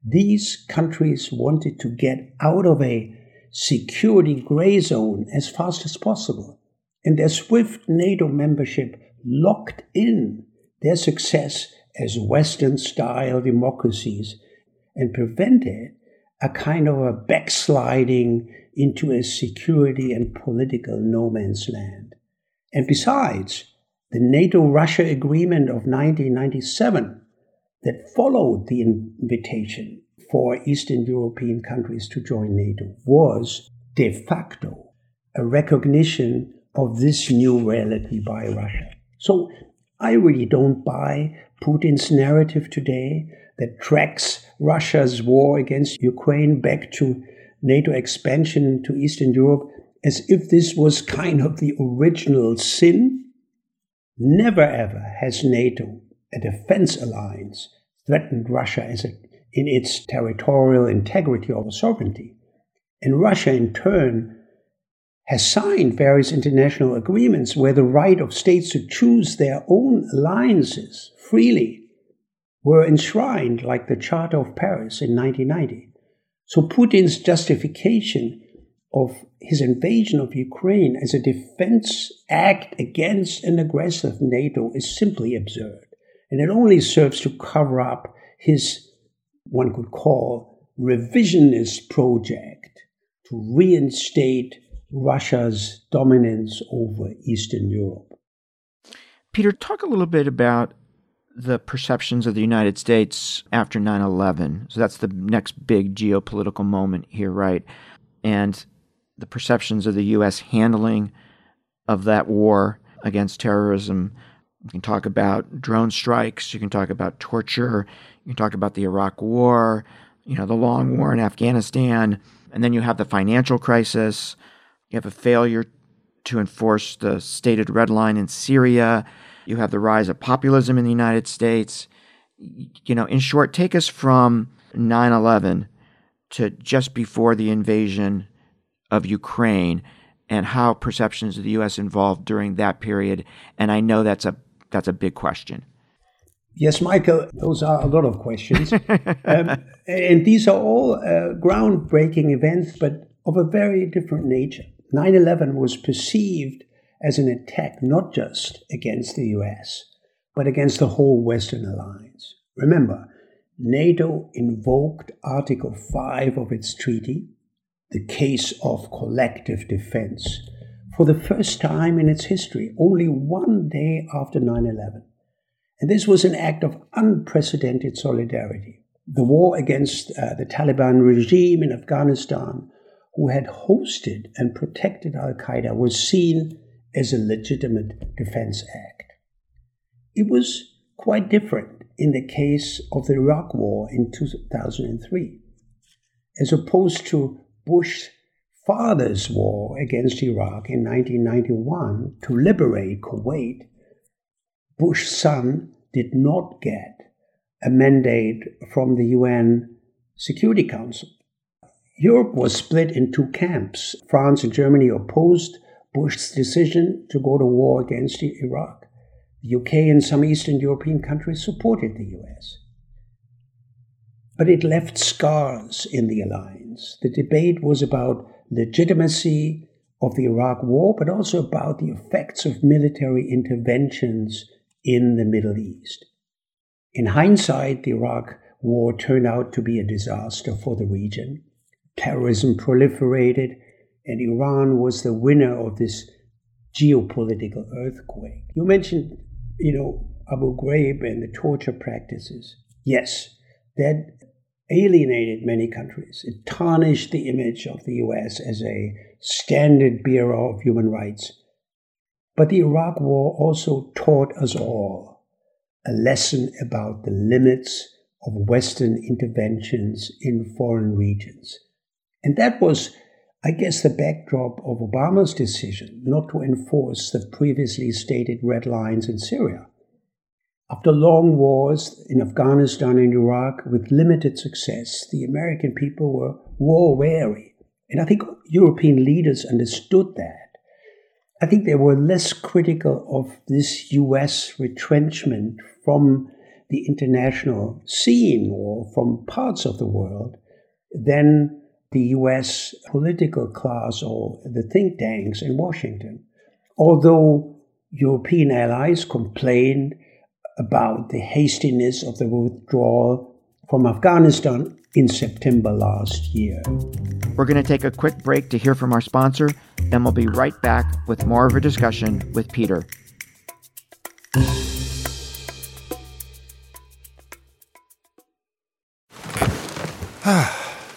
these 0.07 0.63
countries 0.69 1.29
wanted 1.31 1.79
to 1.79 1.89
get 1.89 2.35
out 2.39 2.67
of 2.67 2.83
a 2.83 3.19
security 3.49 4.35
gray 4.35 4.79
zone 4.79 5.25
as 5.35 5.49
fast 5.49 5.85
as 5.85 5.97
possible. 5.97 6.59
And 7.03 7.17
their 7.17 7.29
swift 7.29 7.89
NATO 7.89 8.27
membership 8.27 9.01
locked 9.25 9.81
in 9.95 10.45
their 10.83 10.97
success 10.97 11.73
as 11.99 12.19
Western 12.19 12.77
style 12.77 13.41
democracies 13.41 14.35
and 14.95 15.15
prevented 15.15 15.95
a 16.41 16.49
kind 16.49 16.87
of 16.87 16.99
a 16.99 17.13
backsliding 17.13 18.53
into 18.75 19.11
a 19.11 19.23
security 19.23 20.13
and 20.13 20.35
political 20.35 20.99
no 20.99 21.29
man's 21.29 21.67
land. 21.69 22.13
And 22.73 22.85
besides, 22.85 23.65
the 24.11 24.19
NATO 24.19 24.67
Russia 24.67 25.03
agreement 25.03 25.69
of 25.69 25.87
1997 25.87 27.21
that 27.83 28.11
followed 28.15 28.67
the 28.67 28.81
invitation 28.81 30.01
for 30.31 30.61
Eastern 30.65 31.05
European 31.05 31.61
countries 31.61 32.07
to 32.09 32.21
join 32.21 32.55
NATO 32.55 32.95
was 33.05 33.69
de 33.95 34.11
facto 34.11 34.91
a 35.35 35.45
recognition 35.45 36.53
of 36.75 36.99
this 36.99 37.29
new 37.29 37.69
reality 37.69 38.19
by 38.19 38.47
Russia. 38.47 38.89
So 39.19 39.49
I 39.99 40.11
really 40.13 40.45
don't 40.45 40.83
buy 40.83 41.35
Putin's 41.61 42.11
narrative 42.11 42.69
today 42.69 43.29
that 43.57 43.79
tracks 43.81 44.45
Russia's 44.59 45.21
war 45.21 45.59
against 45.59 46.01
Ukraine 46.01 46.61
back 46.61 46.91
to 46.93 47.23
NATO 47.61 47.91
expansion 47.91 48.83
to 48.83 48.95
Eastern 48.95 49.33
Europe 49.33 49.69
as 50.03 50.23
if 50.29 50.49
this 50.49 50.75
was 50.75 51.01
kind 51.01 51.41
of 51.41 51.57
the 51.57 51.73
original 51.79 52.57
sin. 52.57 53.25
Never 54.17 54.61
ever 54.61 55.15
has 55.19 55.43
NATO, 55.43 56.01
a 56.33 56.39
defense 56.39 57.01
alliance, 57.01 57.69
threatened 58.05 58.49
Russia 58.49 58.83
as 58.83 59.05
a, 59.05 59.09
in 59.53 59.67
its 59.67 60.05
territorial 60.05 60.85
integrity 60.85 61.51
or 61.51 61.71
sovereignty. 61.71 62.35
And 63.01 63.19
Russia, 63.19 63.53
in 63.53 63.73
turn, 63.73 64.37
has 65.27 65.49
signed 65.49 65.97
various 65.97 66.31
international 66.31 66.95
agreements 66.95 67.55
where 67.55 67.73
the 67.73 67.83
right 67.83 68.19
of 68.21 68.33
states 68.33 68.71
to 68.71 68.87
choose 68.87 69.37
their 69.37 69.63
own 69.67 70.09
alliances 70.13 71.11
freely 71.29 71.86
were 72.67 72.85
enshrined, 72.85 73.63
like 73.63 73.87
the 73.87 73.95
Charter 73.95 74.39
of 74.39 74.53
Paris 74.53 75.01
in 75.01 75.15
1990. 75.15 75.87
So 76.47 76.63
Putin's 76.63 77.17
justification 77.17 78.41
of 78.93 79.15
his 79.39 79.61
invasion 79.61 80.19
of 80.19 80.35
Ukraine 80.35 80.99
as 81.01 81.13
a 81.13 81.21
defense 81.21 82.11
act 82.29 82.77
against 82.77 83.45
an 83.45 83.57
aggressive 83.57 84.15
NATO 84.19 84.73
is 84.75 84.97
simply 84.99 85.33
absurd. 85.33 85.85
And 86.29 86.41
it 86.41 86.49
only 86.49 86.81
serves 86.81 87.21
to 87.21 87.29
cover 87.29 87.79
up 87.79 88.13
his, 88.37 88.91
one 89.45 89.73
could 89.73 89.91
call, 89.91 90.69
revisionist 90.77 91.89
project 91.89 92.81
to 93.29 93.55
reinstate 93.55 94.55
Russia's 94.91 95.85
dominance 95.89 96.61
over 96.69 97.13
Eastern 97.23 97.69
Europe. 97.69 98.11
Peter, 99.31 99.53
talk 99.53 99.83
a 99.83 99.87
little 99.87 100.05
bit 100.05 100.27
about 100.27 100.73
the 101.37 101.59
perceptions 101.59 102.25
of 102.25 102.33
the 102.33 102.41
United 102.41 102.79
States 102.79 103.43
after 103.53 103.79
9 103.79 104.01
11. 104.01 104.67
So 104.69 104.79
that's 104.79 104.97
the 104.97 105.07
next 105.07 105.67
big 105.67 105.93
geopolitical 105.93 106.65
moment 106.65 107.05
here, 107.09 107.31
right? 107.31 107.63
And 108.23 108.65
the 109.19 109.27
perceptions 109.27 109.85
of 109.85 109.93
the 109.93 110.05
U.S. 110.05 110.39
handling 110.39 111.11
of 111.87 112.05
that 112.05 112.27
war 112.27 112.79
against 113.03 113.39
terrorism. 113.39 114.13
You 114.63 114.71
can 114.71 114.81
talk 114.81 115.05
about 115.05 115.61
drone 115.61 115.91
strikes, 115.91 116.55
you 116.55 116.59
can 116.59 116.71
talk 116.71 116.89
about 116.89 117.19
torture, 117.19 117.85
you 118.25 118.31
can 118.31 118.35
talk 118.35 118.55
about 118.55 118.73
the 118.73 118.83
Iraq 118.83 119.21
War, 119.21 119.85
you 120.25 120.35
know, 120.35 120.47
the 120.47 120.55
long 120.55 120.97
war 120.97 121.13
in 121.13 121.19
Afghanistan, 121.19 122.19
and 122.51 122.63
then 122.63 122.73
you 122.73 122.81
have 122.81 122.97
the 122.97 123.05
financial 123.05 123.59
crisis, 123.59 124.35
you 124.89 124.97
have 124.97 125.05
a 125.05 125.11
failure 125.11 125.65
to 126.23 126.39
enforce 126.39 126.95
the 126.95 127.21
stated 127.21 127.69
red 127.69 127.91
line 127.91 128.17
in 128.17 128.27
Syria. 128.27 129.05
You 129.47 129.55
have 129.57 129.71
the 129.71 129.79
rise 129.79 130.09
of 130.09 130.19
populism 130.19 130.77
in 130.77 130.83
the 130.83 130.91
United 130.91 131.25
States. 131.25 131.87
You 132.37 132.95
know, 132.95 133.05
in 133.05 133.19
short, 133.19 133.53
take 133.53 133.73
us 133.75 133.87
from 133.87 134.49
9 134.73 135.11
11 135.13 135.69
to 136.31 136.49
just 136.49 136.93
before 136.93 137.33
the 137.33 137.49
invasion 137.49 138.27
of 138.91 139.05
Ukraine 139.05 139.81
and 140.29 140.45
how 140.45 140.73
perceptions 140.73 141.37
of 141.37 141.45
the 141.45 141.51
U.S. 141.51 141.79
involved 141.79 142.25
during 142.25 142.55
that 142.55 142.81
period. 142.81 143.23
And 143.57 143.71
I 143.71 143.79
know 143.79 144.03
that's 144.03 144.25
a 144.25 144.35
that's 144.69 144.89
a 144.89 144.93
big 144.93 145.15
question. 145.15 145.63
Yes, 146.53 146.81
Michael, 146.81 147.29
those 147.33 147.63
are 147.63 147.81
a 147.81 147.85
lot 147.85 148.03
of 148.03 148.19
questions. 148.19 148.73
um, 149.25 149.63
and 149.87 150.25
these 150.25 150.47
are 150.47 150.59
all 150.59 150.95
uh, 150.95 151.35
groundbreaking 151.39 152.33
events, 152.33 152.77
but 152.77 153.09
of 153.25 153.37
a 153.37 153.43
very 153.43 153.85
different 153.85 154.25
nature. 154.25 154.63
9 154.91 155.15
11 155.15 155.55
was 155.55 155.77
perceived 155.77 156.63
as 157.01 157.17
an 157.17 157.27
attack 157.27 157.81
not 157.81 158.13
just 158.13 158.63
against 158.71 159.15
the 159.15 159.27
US, 159.37 159.83
but 160.35 160.47
against 160.47 160.79
the 160.79 160.87
whole 160.87 161.23
Western 161.23 161.65
alliance. 161.65 162.35
Remember, 162.55 163.07
NATO 163.59 164.29
invoked 164.33 165.11
Article 165.23 165.75
5 165.91 166.37
of 166.37 166.51
its 166.51 166.75
treaty, 166.75 167.29
the 167.91 168.05
case 168.05 168.53
of 168.63 168.91
collective 168.91 169.67
defense, 169.67 170.47
for 170.95 171.05
the 171.05 171.19
first 171.19 171.61
time 171.61 171.99
in 171.99 172.09
its 172.09 172.25
history, 172.25 172.75
only 172.79 173.07
one 173.07 173.69
day 173.69 174.07
after 174.13 174.39
9 174.39 174.65
11. 174.65 175.03
And 175.79 175.89
this 175.89 176.07
was 176.07 176.25
an 176.25 176.35
act 176.35 176.63
of 176.63 176.81
unprecedented 176.93 177.97
solidarity. 177.97 178.83
The 179.07 179.23
war 179.23 179.55
against 179.55 180.11
uh, 180.17 180.33
the 180.33 180.45
Taliban 180.45 181.05
regime 181.05 181.63
in 181.63 181.71
Afghanistan 181.71 182.69
who 183.15 183.29
had 183.29 183.45
hosted 183.47 184.31
and 184.35 184.53
protected 184.55 185.15
Al 185.15 185.33
Qaeda 185.33 185.75
was 185.75 185.97
seen 185.97 186.59
as 186.97 187.13
a 187.13 187.17
legitimate 187.17 188.15
defense 188.15 188.63
act. 188.89 189.03
It 190.15 190.27
was 190.27 190.73
quite 190.97 191.29
different 191.29 191.83
in 191.97 192.11
the 192.11 192.25
case 192.27 192.81
of 192.91 193.05
the 193.05 193.13
Iraq 193.13 193.53
War 193.53 193.87
in 193.91 194.11
2003. 194.11 195.39
As 196.39 196.51
opposed 196.51 197.05
to 197.07 197.39
Bush's 197.65 198.09
father's 198.65 199.29
war 199.29 199.77
against 199.79 200.23
Iraq 200.23 200.69
in 200.69 200.83
1991 200.83 202.15
to 202.23 202.35
liberate 202.35 203.01
Kuwait, 203.01 203.67
Bush's 204.79 205.15
son 205.15 205.73
did 205.93 206.13
not 206.13 206.61
get 206.61 206.97
a 207.63 207.69
mandate 207.69 208.43
from 208.73 208.95
the 208.95 209.05
UN 209.07 209.77
Security 210.15 210.63
Council. 210.63 211.09
Europe 211.99 212.33
was 212.33 212.55
split 212.55 212.91
in 212.91 213.11
two 213.11 213.27
camps. 213.31 213.95
France 214.09 214.43
and 214.43 214.53
Germany 214.53 214.89
opposed 214.89 215.57
Bush's 215.97 216.31
decision 216.31 217.07
to 217.09 217.19
go 217.19 217.37
to 217.37 217.45
war 217.45 217.81
against 217.81 218.21
Iraq. 218.21 218.85
The 219.41 219.55
UK 219.55 219.73
and 219.73 220.03
some 220.03 220.23
Eastern 220.23 220.59
European 220.59 221.01
countries 221.01 221.43
supported 221.43 221.95
the 221.95 222.05
US. 222.19 222.59
But 224.37 224.49
it 224.49 224.63
left 224.63 224.99
scars 224.99 225.87
in 225.91 226.07
the 226.07 226.21
alliance. 226.21 226.97
The 227.01 227.09
debate 227.09 227.63
was 227.63 227.81
about 227.81 228.29
legitimacy 228.51 229.67
of 230.01 230.15
the 230.15 230.25
Iraq 230.25 230.61
war, 230.61 230.95
but 230.95 231.09
also 231.09 231.39
about 231.39 231.79
the 231.79 231.89
effects 231.89 232.45
of 232.45 232.63
military 232.63 233.27
interventions 233.29 234.45
in 234.83 235.15
the 235.15 235.25
Middle 235.25 235.57
East. 235.57 236.05
In 236.93 237.07
hindsight, 237.07 237.81
the 237.83 237.91
Iraq 237.91 238.39
war 238.61 238.95
turned 238.95 239.25
out 239.25 239.51
to 239.53 239.61
be 239.63 239.79
a 239.79 239.87
disaster 239.87 240.55
for 240.55 240.75
the 240.75 240.85
region 240.85 241.43
terrorism 241.97 242.55
proliferated, 242.55 243.57
and 244.07 244.21
Iran 244.21 244.79
was 244.79 245.03
the 245.03 245.13
winner 245.13 245.55
of 245.55 245.77
this 245.77 246.09
geopolitical 246.75 247.65
earthquake. 247.77 248.43
You 248.55 248.65
mentioned, 248.65 249.17
you 249.59 249.73
know, 249.73 250.09
Abu 250.31 250.55
Ghraib 250.55 251.01
and 251.01 251.21
the 251.21 251.31
torture 251.37 251.73
practices. 251.73 252.55
Yes, 252.85 253.35
that 253.75 254.17
alienated 254.71 255.45
many 255.45 255.69
countries. 255.69 256.23
It 256.25 256.45
tarnished 256.45 257.11
the 257.11 257.27
image 257.29 257.67
of 257.67 257.83
the 257.85 257.95
US 257.95 258.39
as 258.39 258.61
a 258.61 258.93
standard 259.19 260.03
bearer 260.03 260.35
of 260.35 260.61
human 260.61 260.89
rights. 260.89 261.31
But 262.35 262.49
the 262.49 262.59
Iraq 262.59 262.99
War 262.99 263.35
also 263.39 263.91
taught 263.95 264.33
us 264.37 264.55
all 264.55 265.25
a 265.87 265.91
lesson 265.91 266.51
about 266.61 267.03
the 267.03 267.11
limits 267.11 267.87
of 268.25 268.33
Western 268.33 269.01
interventions 269.07 270.11
in 270.21 270.53
foreign 270.57 270.95
regions. 270.95 271.57
And 272.23 272.35
that 272.35 272.61
was, 272.61 272.95
I 273.47 273.51
guess, 273.51 273.81
the 273.81 273.89
backdrop 273.89 274.59
of 274.65 274.79
Obama's 274.79 275.33
decision 275.33 276.01
not 276.03 276.27
to 276.31 276.41
enforce 276.41 277.11
the 277.11 277.25
previously 277.31 277.93
stated 277.93 278.39
red 278.43 278.65
lines 278.65 279.07
in 279.07 279.19
Syria. 279.19 279.67
After 280.69 280.91
long 280.91 281.37
wars 281.37 282.05
in 282.09 282.21
Afghanistan 282.21 282.97
and 282.97 283.13
Iraq 283.13 283.61
with 283.65 283.89
limited 283.89 284.37
success, 284.37 285.07
the 285.13 285.23
American 285.23 285.73
people 285.73 286.11
were 286.11 286.33
war 286.57 286.97
weary. 286.97 287.55
And 287.89 288.01
I 288.01 288.05
think 288.05 288.21
European 288.47 289.05
leaders 289.05 289.45
understood 289.45 290.15
that. 290.17 290.49
I 291.41 291.45
think 291.45 291.63
they 291.63 291.75
were 291.75 291.97
less 291.97 292.33
critical 292.33 293.07
of 293.09 293.33
this 293.47 293.93
US 293.93 294.59
retrenchment 294.59 295.55
from 295.85 296.29
the 296.69 296.85
international 296.85 297.81
scene 297.85 298.51
or 298.53 298.91
from 298.93 299.25
parts 299.25 299.65
of 299.65 299.77
the 299.77 299.87
world 299.87 300.35
than 300.91 301.56
the 301.91 302.01
US 302.17 302.75
political 302.91 303.47
class 303.47 304.03
or 304.03 304.39
the 304.43 304.63
think 304.63 304.99
tanks 304.99 305.41
in 305.41 305.57
Washington. 305.57 306.23
Although 306.77 307.55
European 307.91 308.51
allies 308.51 309.05
complained 309.05 309.95
about 310.57 311.09
the 311.09 311.19
hastiness 311.19 312.03
of 312.03 312.17
the 312.17 312.27
withdrawal 312.27 313.35
from 313.69 313.85
Afghanistan 313.85 314.77
in 314.95 315.07
September 315.07 315.71
last 315.71 316.33
year. 316.33 316.61
We're 317.35 317.45
going 317.45 317.61
to 317.61 317.63
take 317.63 317.83
a 317.83 317.91
quick 317.91 318.17
break 318.23 318.49
to 318.49 318.57
hear 318.57 318.73
from 318.75 318.93
our 318.93 319.01
sponsor, 319.01 319.49
and 319.91 320.03
we'll 320.03 320.13
be 320.13 320.27
right 320.27 320.59
back 320.61 320.85
with 321.07 321.25
more 321.25 321.45
of 321.45 321.55
a 321.55 321.61
discussion 321.61 322.31
with 322.33 322.51
Peter. 322.51 322.83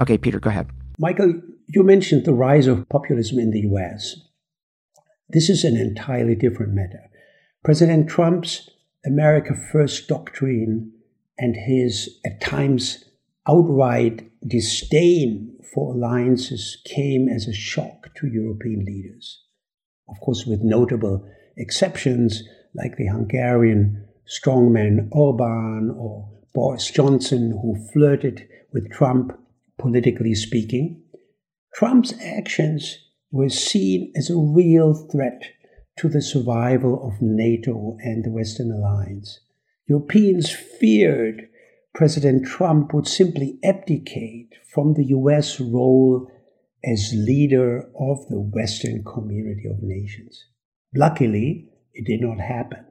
Okay, 0.00 0.16
Peter, 0.16 0.40
go 0.40 0.50
ahead. 0.50 0.68
Michael, 0.98 1.40
you 1.68 1.82
mentioned 1.82 2.24
the 2.24 2.32
rise 2.32 2.66
of 2.66 2.88
populism 2.88 3.38
in 3.38 3.50
the 3.50 3.60
US. 3.60 4.16
This 5.28 5.48
is 5.48 5.62
an 5.62 5.76
entirely 5.76 6.34
different 6.34 6.72
matter. 6.72 7.02
President 7.64 8.08
Trump's 8.08 8.68
America 9.04 9.54
First 9.54 10.08
doctrine 10.08 10.92
and 11.38 11.56
his, 11.56 12.18
at 12.24 12.40
times, 12.40 13.04
outright 13.48 14.30
disdain 14.46 15.56
for 15.72 15.94
alliances 15.94 16.78
came 16.84 17.28
as 17.28 17.46
a 17.46 17.52
shock 17.52 18.14
to 18.16 18.26
European 18.26 18.84
leaders. 18.84 19.42
Of 20.08 20.20
course, 20.20 20.44
with 20.46 20.60
notable 20.62 21.26
exceptions 21.56 22.42
like 22.74 22.96
the 22.96 23.06
Hungarian 23.06 24.06
strongman 24.26 25.08
Orban 25.12 25.94
or 25.96 26.28
Boris 26.54 26.90
Johnson, 26.90 27.58
who 27.62 27.76
flirted 27.92 28.48
with 28.72 28.90
Trump, 28.90 29.38
politically 29.80 30.34
speaking. 30.34 31.02
Trump's 31.74 32.12
actions 32.20 32.98
were 33.32 33.48
seen 33.48 34.12
as 34.16 34.28
a 34.28 34.36
real 34.36 34.94
threat 34.94 35.42
to 35.98 36.08
the 36.08 36.22
survival 36.22 37.06
of 37.06 37.20
NATO 37.20 37.96
and 38.00 38.24
the 38.24 38.30
Western 38.30 38.70
alliance. 38.70 39.40
Europeans 39.86 40.50
feared 40.50 41.48
President 41.94 42.46
Trump 42.46 42.94
would 42.94 43.06
simply 43.06 43.58
abdicate 43.64 44.54
from 44.72 44.94
the 44.94 45.06
US 45.06 45.60
role 45.60 46.30
as 46.84 47.12
leader 47.14 47.90
of 47.98 48.26
the 48.28 48.40
Western 48.40 49.02
community 49.04 49.66
of 49.68 49.82
nations. 49.82 50.44
Luckily, 50.94 51.68
it 51.92 52.06
did 52.06 52.20
not 52.20 52.40
happen. 52.40 52.86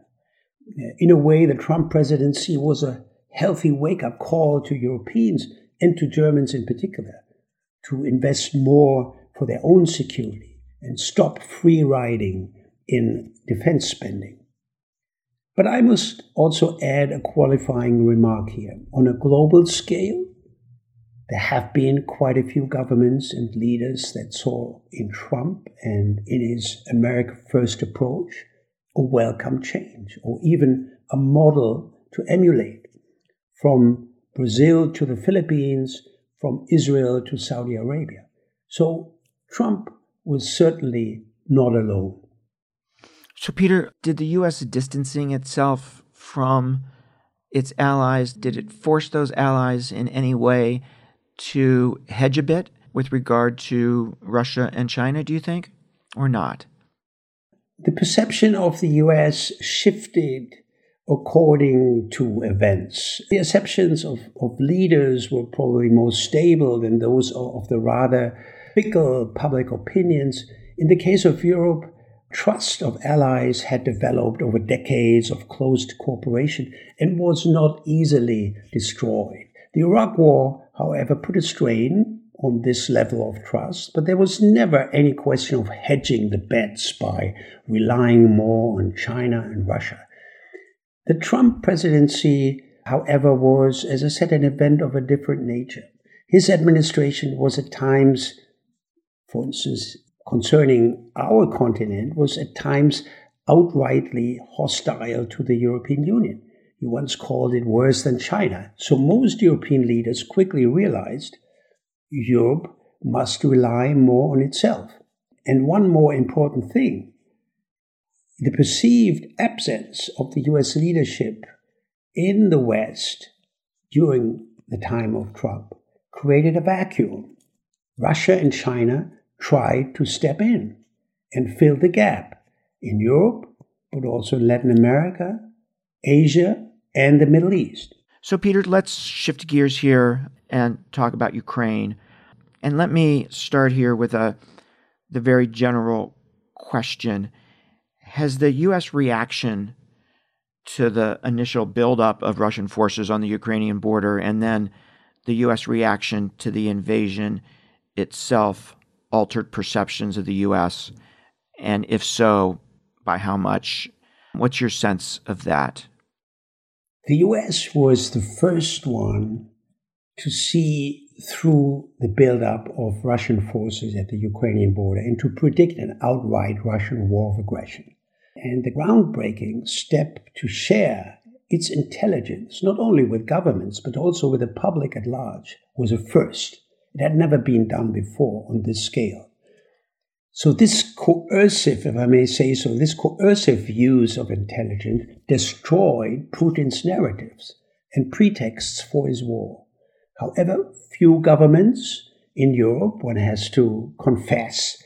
In 1.00 1.10
a 1.10 1.16
way, 1.16 1.46
the 1.46 1.56
Trump 1.56 1.90
presidency 1.90 2.58
was 2.58 2.84
a 2.84 3.04
healthy 3.32 3.72
wake 3.72 4.04
up 4.04 4.20
call 4.20 4.62
to 4.62 4.76
Europeans 4.76 5.48
and 5.82 5.98
to 5.98 6.08
Germans 6.08 6.54
in 6.54 6.66
particular 6.66 7.24
to 7.90 8.06
invest 8.06 8.56
more 8.56 9.16
for 9.38 9.46
their 9.46 9.62
own 9.64 9.86
security 9.86 10.60
and 10.82 11.00
stop 11.00 11.42
free 11.42 11.84
riding 11.84 12.54
in 12.88 13.34
defense 13.48 13.88
spending. 13.88 14.40
But 15.56 15.68
I 15.68 15.82
must 15.82 16.24
also 16.36 16.80
add 16.80 17.12
a 17.12 17.20
qualifying 17.20 18.06
remark 18.06 18.50
here. 18.50 18.80
On 18.94 19.08
a 19.08 19.14
global 19.14 19.66
scale, 19.66 20.26
there 21.30 21.40
have 21.40 21.74
been 21.74 22.04
quite 22.08 22.38
a 22.38 22.44
few 22.44 22.66
governments 22.66 23.34
and 23.34 23.54
leaders 23.56 24.14
that 24.14 24.34
saw 24.34 24.80
in 24.92 25.12
Trump 25.12 25.68
and 25.82 26.22
in 26.26 26.42
his 26.42 26.84
America 26.90 27.38
First 27.52 27.82
approach 27.82 28.46
a 28.96 29.02
welcome 29.02 29.62
change 29.62 30.18
or 30.24 30.40
even 30.44 30.92
a 31.12 31.18
model 31.18 31.94
to 32.14 32.24
emulate 32.28 32.88
from 33.62 34.09
Brazil 34.36 34.92
to 34.92 35.06
the 35.06 35.16
Philippines, 35.16 36.02
from 36.40 36.66
Israel 36.72 37.22
to 37.26 37.38
Saudi 37.38 37.76
Arabia. 37.76 38.26
So 38.68 39.14
Trump 39.52 39.90
was 40.24 40.56
certainly 40.56 41.24
not 41.48 41.74
alone. 41.74 42.22
So, 43.36 43.54
Peter, 43.54 43.92
did 44.02 44.18
the 44.18 44.26
U.S. 44.38 44.60
distancing 44.60 45.32
itself 45.32 46.04
from 46.12 46.84
its 47.52 47.74
allies, 47.78 48.34
did 48.34 48.58
it 48.58 48.72
force 48.72 49.10
those 49.10 49.32
allies 49.32 49.92
in 49.92 50.08
any 50.10 50.36
way 50.36 50.82
to 51.38 52.02
hedge 52.10 52.38
a 52.38 52.44
bit 52.44 52.70
with 52.94 53.12
regard 53.12 53.58
to 53.58 54.18
Russia 54.22 54.70
and 54.74 54.90
China, 54.90 55.24
do 55.24 55.34
you 55.34 55.40
think, 55.40 55.72
or 56.16 56.28
not? 56.28 56.66
The 57.80 57.92
perception 57.92 58.56
of 58.56 58.82
the 58.82 58.90
US 58.90 59.54
shifted 59.62 60.54
according 61.10 62.10
to 62.12 62.44
events. 62.44 63.22
The 63.30 63.40
perceptions 63.40 64.06
of, 64.06 64.20
of 64.42 64.60
leaders 64.60 65.32
were 65.32 65.46
probably 65.46 65.90
more 65.90 66.12
stable 66.12 66.80
than 66.80 67.00
those 67.00 67.32
of 67.32 67.68
the 67.68 67.80
rather 67.80 68.38
fickle 68.76 69.26
public 69.26 69.72
opinions. 69.72 70.46
In 70.78 70.88
the 70.88 70.96
case 70.96 71.26
of 71.26 71.44
Europe, 71.44 71.94
trust 72.32 72.84
of 72.84 73.00
allies 73.04 73.62
had 73.62 73.84
developed 73.84 74.42
over 74.42 74.60
decades 74.60 75.32
of 75.32 75.50
close 75.50 75.92
cooperation 76.00 76.74
and 77.00 77.18
was 77.18 77.46
not 77.46 77.82
easily 77.86 78.56
destroyed. 78.72 79.48
The 79.74 79.82
Iraq 79.82 80.18
War, 80.18 80.68
however, 80.78 81.16
put 81.16 81.38
a 81.38 81.42
strain 81.42 82.22
on 82.42 82.62
this 82.62 82.90
level 82.90 83.30
of 83.30 83.44
trust, 83.44 83.92
but 83.94 84.06
there 84.06 84.16
was 84.16 84.42
never 84.42 84.90
any 84.92 85.14
question 85.14 85.60
of 85.60 85.68
hedging 85.68 86.30
the 86.30 86.38
bets 86.38 86.94
by 86.94 87.36
relying 87.68 88.36
more 88.36 88.80
on 88.80 88.96
China 88.96 89.42
and 89.42 89.68
Russia. 89.68 90.00
The 91.06 91.16
Trump 91.16 91.64
presidency, 91.64 92.64
however, 92.86 93.34
was, 93.34 93.84
as 93.84 94.04
I 94.04 94.10
said, 94.10 94.32
an 94.32 94.44
event 94.44 94.82
of 94.82 94.96
a 94.96 95.02
different 95.02 95.44
nature. 95.44 95.84
His 96.28 96.50
administration 96.50 97.38
was 97.38 97.58
at 97.58 97.72
times, 97.72 98.40
for 99.28 99.44
instance, 99.46 99.98
concerning 100.28 101.12
our 101.16 101.48
continent 101.52 102.16
was 102.16 102.38
at 102.38 102.56
times 102.56 103.04
outrightly 103.48 104.38
hostile 104.56 105.26
to 105.26 105.44
the 105.44 105.58
European 105.58 106.04
Union. 106.06 106.44
He 106.80 106.86
once 106.86 107.16
called 107.16 107.56
it 107.56 107.66
worse 107.66 108.04
than 108.04 108.20
China. 108.20 108.72
So 108.78 108.96
most 108.96 109.42
European 109.42 109.88
leaders 109.88 110.24
quickly 110.24 110.66
realized 110.66 111.38
Europe 112.12 112.76
must 113.04 113.44
rely 113.44 113.94
more 113.94 114.36
on 114.36 114.44
itself. 114.44 114.92
And 115.46 115.66
one 115.66 115.90
more 115.90 116.14
important 116.14 116.72
thing 116.72 117.14
the 118.40 118.52
perceived 118.52 119.26
absence 119.38 120.10
of 120.18 120.34
the 120.34 120.42
US 120.44 120.76
leadership 120.76 121.46
in 122.16 122.50
the 122.50 122.60
West 122.60 123.30
during 123.92 124.48
the 124.68 124.78
time 124.78 125.16
of 125.16 125.34
Trump 125.34 125.74
created 126.12 126.56
a 126.56 126.62
vacuum. 126.62 127.36
Russia 127.98 128.38
and 128.38 128.54
China 128.54 129.12
tried 129.40 129.96
to 129.96 130.06
step 130.06 130.40
in 130.40 130.78
and 131.34 131.58
fill 131.58 131.76
the 131.76 131.90
gap 131.90 132.44
in 132.82 133.00
Europe, 133.00 133.46
but 133.92 134.06
also 134.06 134.38
in 134.38 134.48
Latin 134.48 134.72
America, 134.72 135.40
Asia, 136.04 136.66
and 136.96 137.20
the 137.20 137.26
Middle 137.26 137.54
East. 137.54 137.94
So, 138.22 138.38
Peter, 138.38 138.64
let's 138.64 138.94
shift 138.94 139.48
gears 139.48 139.78
here 139.78 140.28
and 140.50 140.84
talk 140.92 141.14
about 141.14 141.34
Ukraine. 141.34 141.96
And 142.62 142.78
let 142.78 142.92
me 142.92 143.28
start 143.30 143.72
here 143.72 143.96
with 143.96 144.14
a 144.14 144.36
the 145.10 145.20
very 145.20 145.48
general 145.48 146.16
question. 146.56 147.32
Has 148.10 148.40
the 148.40 148.52
U.S. 148.52 148.94
reaction 148.94 149.76
to 150.76 150.90
the 150.90 151.20
initial 151.24 151.66
buildup 151.66 152.22
of 152.22 152.40
Russian 152.40 152.68
forces 152.68 153.10
on 153.10 153.22
the 153.22 153.28
Ukrainian 153.28 153.80
border 153.80 154.18
and 154.18 154.42
then 154.42 154.72
the 155.26 155.36
U.S. 155.36 155.68
reaction 155.68 156.32
to 156.40 156.52
the 156.52 156.70
invasion 156.70 157.42
itself 157.96 158.76
altered 159.12 159.52
perceptions 159.52 160.18
of 160.18 160.26
the 160.26 160.34
U.S.? 160.36 160.92
And 161.60 161.86
if 161.90 162.04
so, 162.04 162.60
by 163.04 163.18
how 163.18 163.38
much? 163.38 163.90
What's 164.34 164.62
your 164.62 164.70
sense 164.70 165.20
of 165.26 165.44
that? 165.44 165.88
The 167.06 167.18
US 167.18 167.74
was 167.74 168.12
the 168.12 168.22
first 168.22 168.86
one 168.86 169.50
to 170.20 170.30
see 170.30 171.08
through 171.32 171.90
the 172.00 172.14
buildup 172.16 172.68
of 172.78 173.04
Russian 173.04 173.42
forces 173.52 173.96
at 173.96 174.08
the 174.10 174.18
Ukrainian 174.18 174.74
border 174.74 175.02
and 175.02 175.18
to 175.20 175.30
predict 175.30 175.74
an 175.78 175.98
outright 176.02 176.58
Russian 176.64 177.10
war 177.10 177.34
of 177.34 177.40
aggression. 177.40 177.96
And 178.36 178.64
the 178.64 178.72
groundbreaking 178.72 179.68
step 179.68 180.20
to 180.36 180.48
share 180.48 181.20
its 181.50 181.70
intelligence, 181.70 182.64
not 182.64 182.80
only 182.80 183.04
with 183.04 183.26
governments, 183.26 183.80
but 183.80 183.98
also 183.98 184.30
with 184.30 184.42
the 184.42 184.48
public 184.48 184.96
at 184.96 185.08
large, 185.08 185.58
was 185.76 185.92
a 185.92 185.98
first. 185.98 186.62
It 186.94 187.02
had 187.02 187.16
never 187.16 187.38
been 187.38 187.68
done 187.68 187.92
before 187.92 188.48
on 188.50 188.64
this 188.64 188.84
scale. 188.84 189.30
So, 190.32 190.54
this 190.54 190.94
coercive, 190.96 191.86
if 191.86 191.98
I 191.98 192.06
may 192.06 192.26
say 192.26 192.54
so, 192.54 192.74
this 192.78 192.94
coercive 192.94 193.70
use 193.70 194.16
of 194.16 194.30
intelligence 194.30 195.04
destroyed 195.28 196.32
Putin's 196.32 196.86
narratives 196.86 197.56
and 197.94 198.12
pretexts 198.12 198.82
for 198.82 199.08
his 199.08 199.24
war. 199.24 199.66
However, 200.20 200.72
few 200.98 201.20
governments 201.20 202.10
in 202.36 202.54
Europe, 202.54 203.04
one 203.04 203.16
has 203.16 203.50
to 203.52 203.94
confess, 204.02 204.82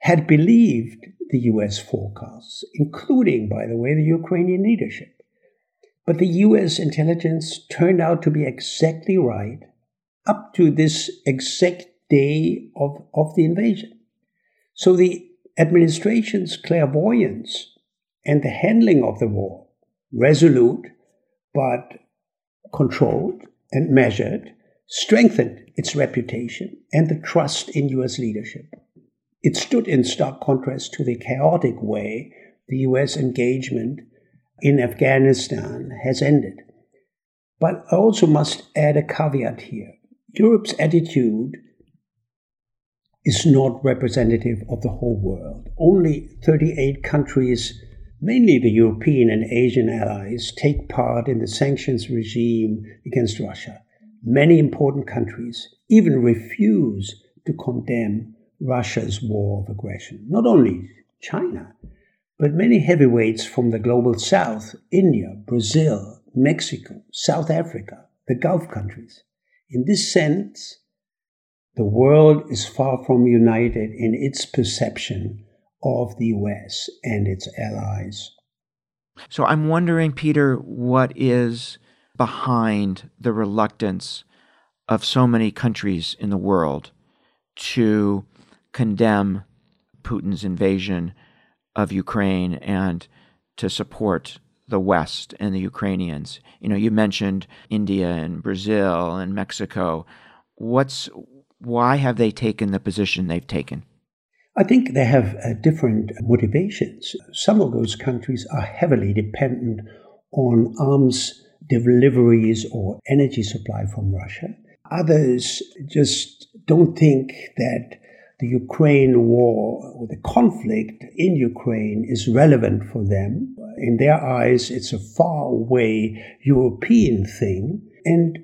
had 0.00 0.26
believed 0.26 1.06
the 1.30 1.40
US 1.40 1.78
forecasts, 1.78 2.64
including, 2.74 3.48
by 3.48 3.66
the 3.66 3.76
way, 3.76 3.94
the 3.94 4.02
Ukrainian 4.02 4.62
leadership. 4.62 5.22
But 6.06 6.18
the 6.18 6.26
US 6.46 6.78
intelligence 6.78 7.66
turned 7.66 8.00
out 8.00 8.22
to 8.22 8.30
be 8.30 8.44
exactly 8.46 9.18
right 9.18 9.60
up 10.26 10.54
to 10.54 10.70
this 10.70 11.10
exact 11.26 11.86
day 12.08 12.68
of, 12.76 13.02
of 13.14 13.34
the 13.34 13.44
invasion. 13.44 13.98
So 14.74 14.96
the 14.96 15.26
administration's 15.58 16.56
clairvoyance 16.56 17.74
and 18.24 18.42
the 18.42 18.50
handling 18.50 19.02
of 19.02 19.18
the 19.18 19.26
war, 19.26 19.66
resolute 20.12 20.86
but 21.52 21.98
controlled 22.72 23.42
and 23.72 23.90
measured, 23.90 24.54
strengthened 24.86 25.70
its 25.76 25.96
reputation 25.96 26.76
and 26.92 27.08
the 27.08 27.20
trust 27.20 27.68
in 27.70 27.88
US 27.88 28.18
leadership. 28.18 28.66
It 29.42 29.56
stood 29.56 29.86
in 29.86 30.04
stark 30.04 30.40
contrast 30.40 30.92
to 30.94 31.04
the 31.04 31.16
chaotic 31.16 31.76
way 31.80 32.32
the 32.68 32.78
US 32.78 33.16
engagement 33.16 34.00
in 34.60 34.80
Afghanistan 34.80 35.90
has 36.02 36.20
ended. 36.20 36.60
But 37.60 37.84
I 37.90 37.96
also 37.96 38.26
must 38.26 38.68
add 38.76 38.96
a 38.96 39.02
caveat 39.02 39.60
here. 39.62 39.94
Europe's 40.32 40.74
attitude 40.78 41.56
is 43.24 43.46
not 43.46 43.84
representative 43.84 44.62
of 44.68 44.80
the 44.82 44.88
whole 44.88 45.20
world. 45.20 45.68
Only 45.78 46.28
38 46.44 47.02
countries, 47.02 47.80
mainly 48.20 48.58
the 48.58 48.70
European 48.70 49.30
and 49.30 49.44
Asian 49.44 49.88
allies, 49.88 50.52
take 50.56 50.88
part 50.88 51.28
in 51.28 51.38
the 51.38 51.46
sanctions 51.46 52.10
regime 52.10 52.84
against 53.06 53.40
Russia. 53.40 53.82
Many 54.22 54.58
important 54.58 55.06
countries 55.06 55.68
even 55.88 56.22
refuse 56.22 57.22
to 57.46 57.52
condemn 57.52 58.34
Russia's 58.60 59.22
war 59.22 59.62
of 59.62 59.70
aggression. 59.70 60.26
Not 60.28 60.46
only 60.46 60.90
China, 61.20 61.74
but 62.38 62.52
many 62.52 62.80
heavyweights 62.80 63.44
from 63.44 63.70
the 63.70 63.78
global 63.78 64.14
south, 64.14 64.74
India, 64.90 65.34
Brazil, 65.46 66.20
Mexico, 66.34 67.02
South 67.12 67.50
Africa, 67.50 68.06
the 68.26 68.34
Gulf 68.34 68.68
countries. 68.68 69.22
In 69.70 69.84
this 69.86 70.12
sense, 70.12 70.78
the 71.76 71.84
world 71.84 72.50
is 72.50 72.66
far 72.66 73.04
from 73.04 73.26
united 73.26 73.90
in 73.90 74.14
its 74.14 74.44
perception 74.44 75.44
of 75.82 76.16
the 76.18 76.26
US 76.26 76.88
and 77.04 77.26
its 77.26 77.48
allies. 77.58 78.32
So 79.28 79.44
I'm 79.44 79.68
wondering, 79.68 80.12
Peter, 80.12 80.56
what 80.56 81.12
is 81.16 81.78
behind 82.16 83.10
the 83.18 83.32
reluctance 83.32 84.24
of 84.88 85.04
so 85.04 85.26
many 85.26 85.50
countries 85.50 86.16
in 86.18 86.30
the 86.30 86.36
world 86.36 86.90
to 87.56 88.24
condemn 88.72 89.44
Putin's 90.02 90.44
invasion 90.44 91.12
of 91.74 91.92
Ukraine 91.92 92.54
and 92.54 93.06
to 93.56 93.68
support 93.68 94.38
the 94.68 94.80
West 94.80 95.34
and 95.40 95.54
the 95.54 95.60
Ukrainians. 95.60 96.40
You 96.60 96.68
know, 96.68 96.76
you 96.76 96.90
mentioned 96.90 97.46
India 97.70 98.08
and 98.08 98.42
Brazil 98.42 99.16
and 99.16 99.34
Mexico. 99.34 100.06
What's 100.56 101.08
why 101.58 101.96
have 101.96 102.16
they 102.16 102.30
taken 102.30 102.70
the 102.70 102.80
position 102.80 103.26
they've 103.26 103.46
taken? 103.46 103.84
I 104.56 104.64
think 104.64 104.92
they 104.92 105.04
have 105.04 105.36
uh, 105.36 105.54
different 105.60 106.12
motivations. 106.20 107.14
Some 107.32 107.60
of 107.60 107.72
those 107.72 107.96
countries 107.96 108.46
are 108.52 108.62
heavily 108.62 109.12
dependent 109.12 109.80
on 110.32 110.74
arms 110.80 111.44
deliveries 111.68 112.66
or 112.72 112.98
energy 113.08 113.42
supply 113.42 113.84
from 113.94 114.14
Russia. 114.14 114.48
Others 114.90 115.62
just 115.86 116.48
don't 116.66 116.98
think 116.98 117.32
that 117.56 117.98
the 118.40 118.46
Ukraine 118.46 119.26
war 119.26 119.82
or 119.96 120.06
the 120.06 120.20
conflict 120.24 121.04
in 121.16 121.34
Ukraine 121.36 122.04
is 122.06 122.28
relevant 122.28 122.84
for 122.92 123.04
them. 123.04 123.56
In 123.78 123.96
their 123.96 124.22
eyes, 124.22 124.70
it's 124.70 124.92
a 124.92 124.98
far 124.98 125.46
away 125.46 126.36
European 126.42 127.24
thing. 127.26 127.82
And 128.04 128.38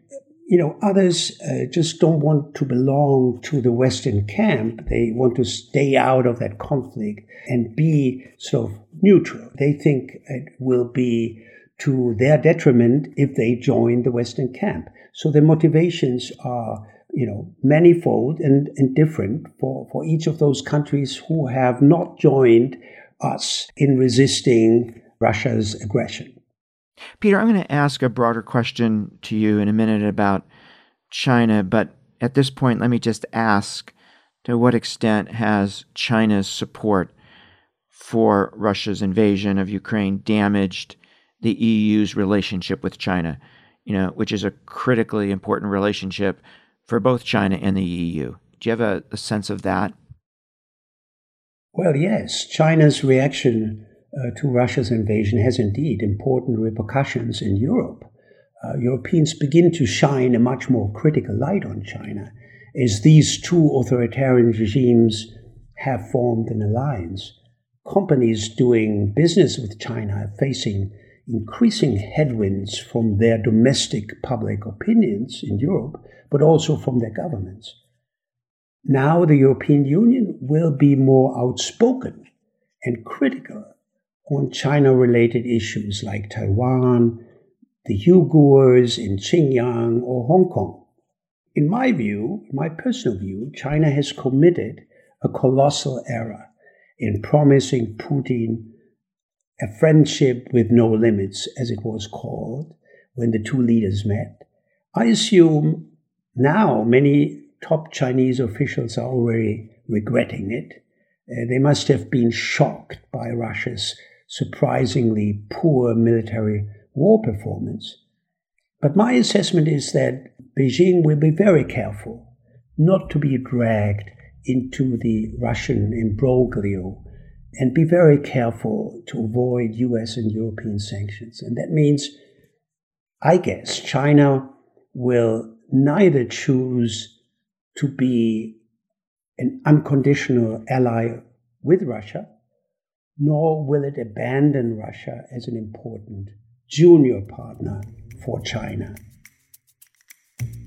you 0.47 0.59
know, 0.59 0.77
others 0.83 1.41
uh, 1.41 1.65
just 1.71 2.01
don't 2.01 2.21
want 2.21 2.55
to 2.57 2.65
belong 2.67 3.41
to 3.43 3.63
the 3.63 3.73
Western 3.73 4.27
camp. 4.27 4.87
They 4.91 5.11
want 5.15 5.37
to 5.37 5.45
stay 5.45 5.97
out 5.97 6.27
of 6.27 6.39
that 6.39 6.59
conflict 6.59 7.21
and 7.47 7.75
be 7.75 8.27
sort 8.39 8.71
of 8.71 8.79
neutral. 9.01 9.51
They 9.59 9.73
think 9.73 10.13
it 10.27 10.53
will 10.59 10.85
be 10.85 11.43
to 11.79 12.15
their 12.19 12.37
detriment 12.39 13.09
if 13.17 13.35
they 13.37 13.57
join 13.57 14.03
the 14.03 14.13
Western 14.13 14.53
camp. 14.53 14.89
So 15.15 15.31
their 15.31 15.43
motivations 15.43 16.31
are, 16.45 16.87
you 17.15 17.27
know, 17.27 17.55
manifold 17.63 18.41
and, 18.41 18.69
and 18.77 18.95
different 18.95 19.47
for, 19.61 19.89
for 19.93 20.05
each 20.05 20.27
of 20.27 20.39
those 20.39 20.61
countries 20.61 21.21
who 21.29 21.47
have 21.47 21.81
not 21.81 22.19
joined 22.19 22.77
us 23.21 23.69
in 23.77 23.97
resisting 23.97 25.01
Russia's 25.21 25.75
aggression. 25.81 26.41
Peter, 27.21 27.39
I'm 27.39 27.49
going 27.49 27.63
to 27.63 27.73
ask 27.73 28.03
a 28.03 28.09
broader 28.09 28.43
question 28.43 29.19
to 29.23 29.37
you 29.37 29.59
in 29.59 29.69
a 29.69 29.73
minute 29.73 30.03
about 30.03 30.47
China, 31.11 31.63
but 31.63 31.95
at 32.21 32.35
this 32.35 32.51
point, 32.51 32.81
let 32.81 32.91
me 32.91 32.99
just 32.99 33.25
ask 33.33 33.93
to 34.45 34.59
what 34.59 34.75
extent 34.75 35.33
has 35.33 35.85
China's 35.95 36.49
support 36.49 37.15
for 37.89 38.53
Russia's 38.55 39.03
invasion 39.03 39.59
of 39.59 39.71
Ukraine 39.71 40.21
damaged 40.25 40.97
the 41.41 41.53
EU's 41.53 42.17
relationship 42.17 42.83
with 42.83 42.99
China, 42.99 43.39
you 43.85 43.95
know, 43.95 44.09
which 44.15 44.33
is 44.33 44.45
a 44.45 44.51
critically 44.51 45.31
important 45.31 45.71
relationship 45.71 46.41
for 46.87 47.01
both 47.01 47.25
China 47.25 47.57
and 47.57 47.77
the 47.77 47.83
EU? 47.83 48.37
Do 48.61 48.69
you 48.69 48.71
have 48.71 48.81
a, 48.81 49.05
a 49.11 49.17
sense 49.17 49.51
of 49.51 49.63
that? 49.63 49.93
Well, 51.73 51.97
yes. 51.97 52.47
China's 52.47 53.03
reaction 53.03 53.87
uh, 54.17 54.41
to 54.41 54.49
Russia's 54.49 54.91
invasion 54.91 55.43
has 55.43 55.59
indeed 55.59 56.03
important 56.03 56.61
repercussions 56.61 57.43
in 57.43 57.57
Europe. 57.57 58.05
Uh, 58.63 58.79
Europeans 58.79 59.35
begin 59.35 59.73
to 59.73 59.87
shine 59.87 60.35
a 60.35 60.39
much 60.39 60.71
more 60.71 60.93
critical 60.93 61.37
light 61.39 61.65
on 61.65 61.83
China 61.85 62.33
as 62.77 63.03
these 63.03 63.41
two 63.41 63.71
authoritarian 63.77 64.47
regimes 64.47 65.27
have 65.77 66.11
formed 66.11 66.49
an 66.49 66.63
alliance. 66.63 67.33
Companies 67.93 68.49
doing 68.49 69.13
business 69.15 69.59
with 69.59 69.79
China 69.79 70.15
are 70.15 70.33
facing 70.39 70.91
increasing 71.29 71.97
headwinds 71.97 72.79
from 72.79 73.19
their 73.19 73.39
domestic 73.43 74.23
public 74.23 74.65
opinions 74.67 75.41
in 75.43 75.59
Europe, 75.59 76.04
but 76.35 76.43
also 76.43 76.77
from 76.77 76.99
their 76.99 77.13
governments. 77.15 77.73
Now 78.85 79.25
the 79.25 79.37
European 79.37 79.85
Union 79.85 80.37
will 80.41 80.77
be 80.77 80.97
more 80.97 81.39
outspoken 81.39 82.25
and 82.83 83.05
critical 83.05 83.65
on 84.33 84.51
China 84.51 84.93
related 84.93 85.47
issues 85.47 86.03
like 86.05 86.31
Taiwan, 86.31 87.25
the 87.85 87.97
Uyghurs 87.97 88.99
in 88.99 89.19
Xinjiang, 89.19 90.03
or 90.03 90.27
Hong 90.27 90.51
Kong. 90.53 90.85
In 91.55 91.71
my 91.71 91.93
view, 91.93 92.45
my 92.53 92.69
personal 92.69 93.17
view, 93.17 93.53
China 93.55 93.89
has 93.89 94.11
committed 94.11 94.81
a 95.23 95.29
colossal 95.29 96.03
error 96.09 96.49
in 96.99 97.23
promising 97.23 97.97
Putin 97.97 98.73
a 99.61 99.69
friendship 99.79 100.49
with 100.53 100.67
no 100.73 100.89
limits, 100.89 101.49
as 101.61 101.71
it 101.71 101.85
was 101.85 102.09
called, 102.09 102.75
when 103.15 103.31
the 103.31 103.39
two 103.41 103.63
leaders 103.63 104.03
met. 104.05 104.49
I 104.97 105.05
assume 105.05 105.93
now 106.37 106.83
many 106.85 107.43
top 107.63 107.93
Chinese 107.93 108.41
officials 108.41 108.99
are 108.99 109.07
already 109.07 109.71
regretting 109.89 110.51
it. 110.51 110.85
Uh, 111.31 111.49
they 111.49 111.59
must 111.59 111.89
have 111.89 112.11
been 112.11 112.31
shocked 112.31 112.99
by 113.13 113.29
Russia's 113.31 113.97
surprisingly 114.29 115.43
poor 115.51 115.95
military 115.95 116.67
war 116.95 117.23
performance. 117.23 117.97
But 118.81 118.97
my 118.97 119.13
assessment 119.13 119.69
is 119.69 119.93
that 119.93 120.35
Beijing 120.59 121.05
will 121.05 121.17
be 121.17 121.31
very 121.31 121.65
careful 121.65 122.37
not 122.77 123.11
to 123.11 123.19
be 123.19 123.39
dragged 123.39 124.11
into 124.45 124.99
the 124.99 125.33
Russian 125.41 125.93
imbroglio 125.93 127.03
and 127.55 127.73
be 127.73 127.85
very 127.85 128.19
careful 128.19 129.03
to 129.07 129.25
avoid 129.25 129.75
US 129.75 130.17
and 130.17 130.31
European 130.31 130.79
sanctions. 130.79 131.41
And 131.43 131.57
that 131.57 131.71
means, 131.71 132.09
I 133.23 133.37
guess, 133.39 133.81
China 133.81 134.51
will 134.93 135.54
neither 135.71 136.25
choose 136.25 137.21
to 137.79 137.89
be 137.89 138.57
an 139.39 139.61
unconditional 139.67 140.65
ally 140.69 141.17
with 141.63 141.83
Russia, 141.83 142.29
nor 143.19 143.67
will 143.67 143.85
it 143.85 143.95
abandon 144.01 144.77
Russia 144.77 145.25
as 145.35 145.49
an 145.49 145.57
important 145.57 146.31
junior 146.69 147.21
partner 147.23 147.81
for 148.25 148.41
China. 148.43 148.95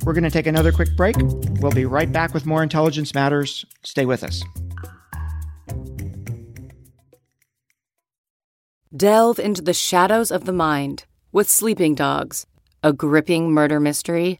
We're 0.04 0.14
going 0.14 0.24
to 0.24 0.32
take 0.32 0.48
another 0.48 0.72
quick 0.72 0.96
break. 0.96 1.16
We'll 1.60 1.72
be 1.72 1.86
right 1.86 2.12
back 2.12 2.34
with 2.34 2.46
more 2.46 2.64
Intelligence 2.64 3.14
Matters. 3.14 3.66
Stay 3.84 4.06
with 4.06 4.24
us. 4.24 4.44
Delve 8.96 9.40
into 9.40 9.62
the 9.62 9.74
shadows 9.74 10.32
of 10.32 10.46
the 10.46 10.54
mind 10.54 11.06
with 11.32 11.50
Sleeping 11.50 11.94
Dogs, 11.94 12.48
a 12.82 12.94
gripping 12.94 13.52
murder 13.52 13.80
mystery 13.80 14.40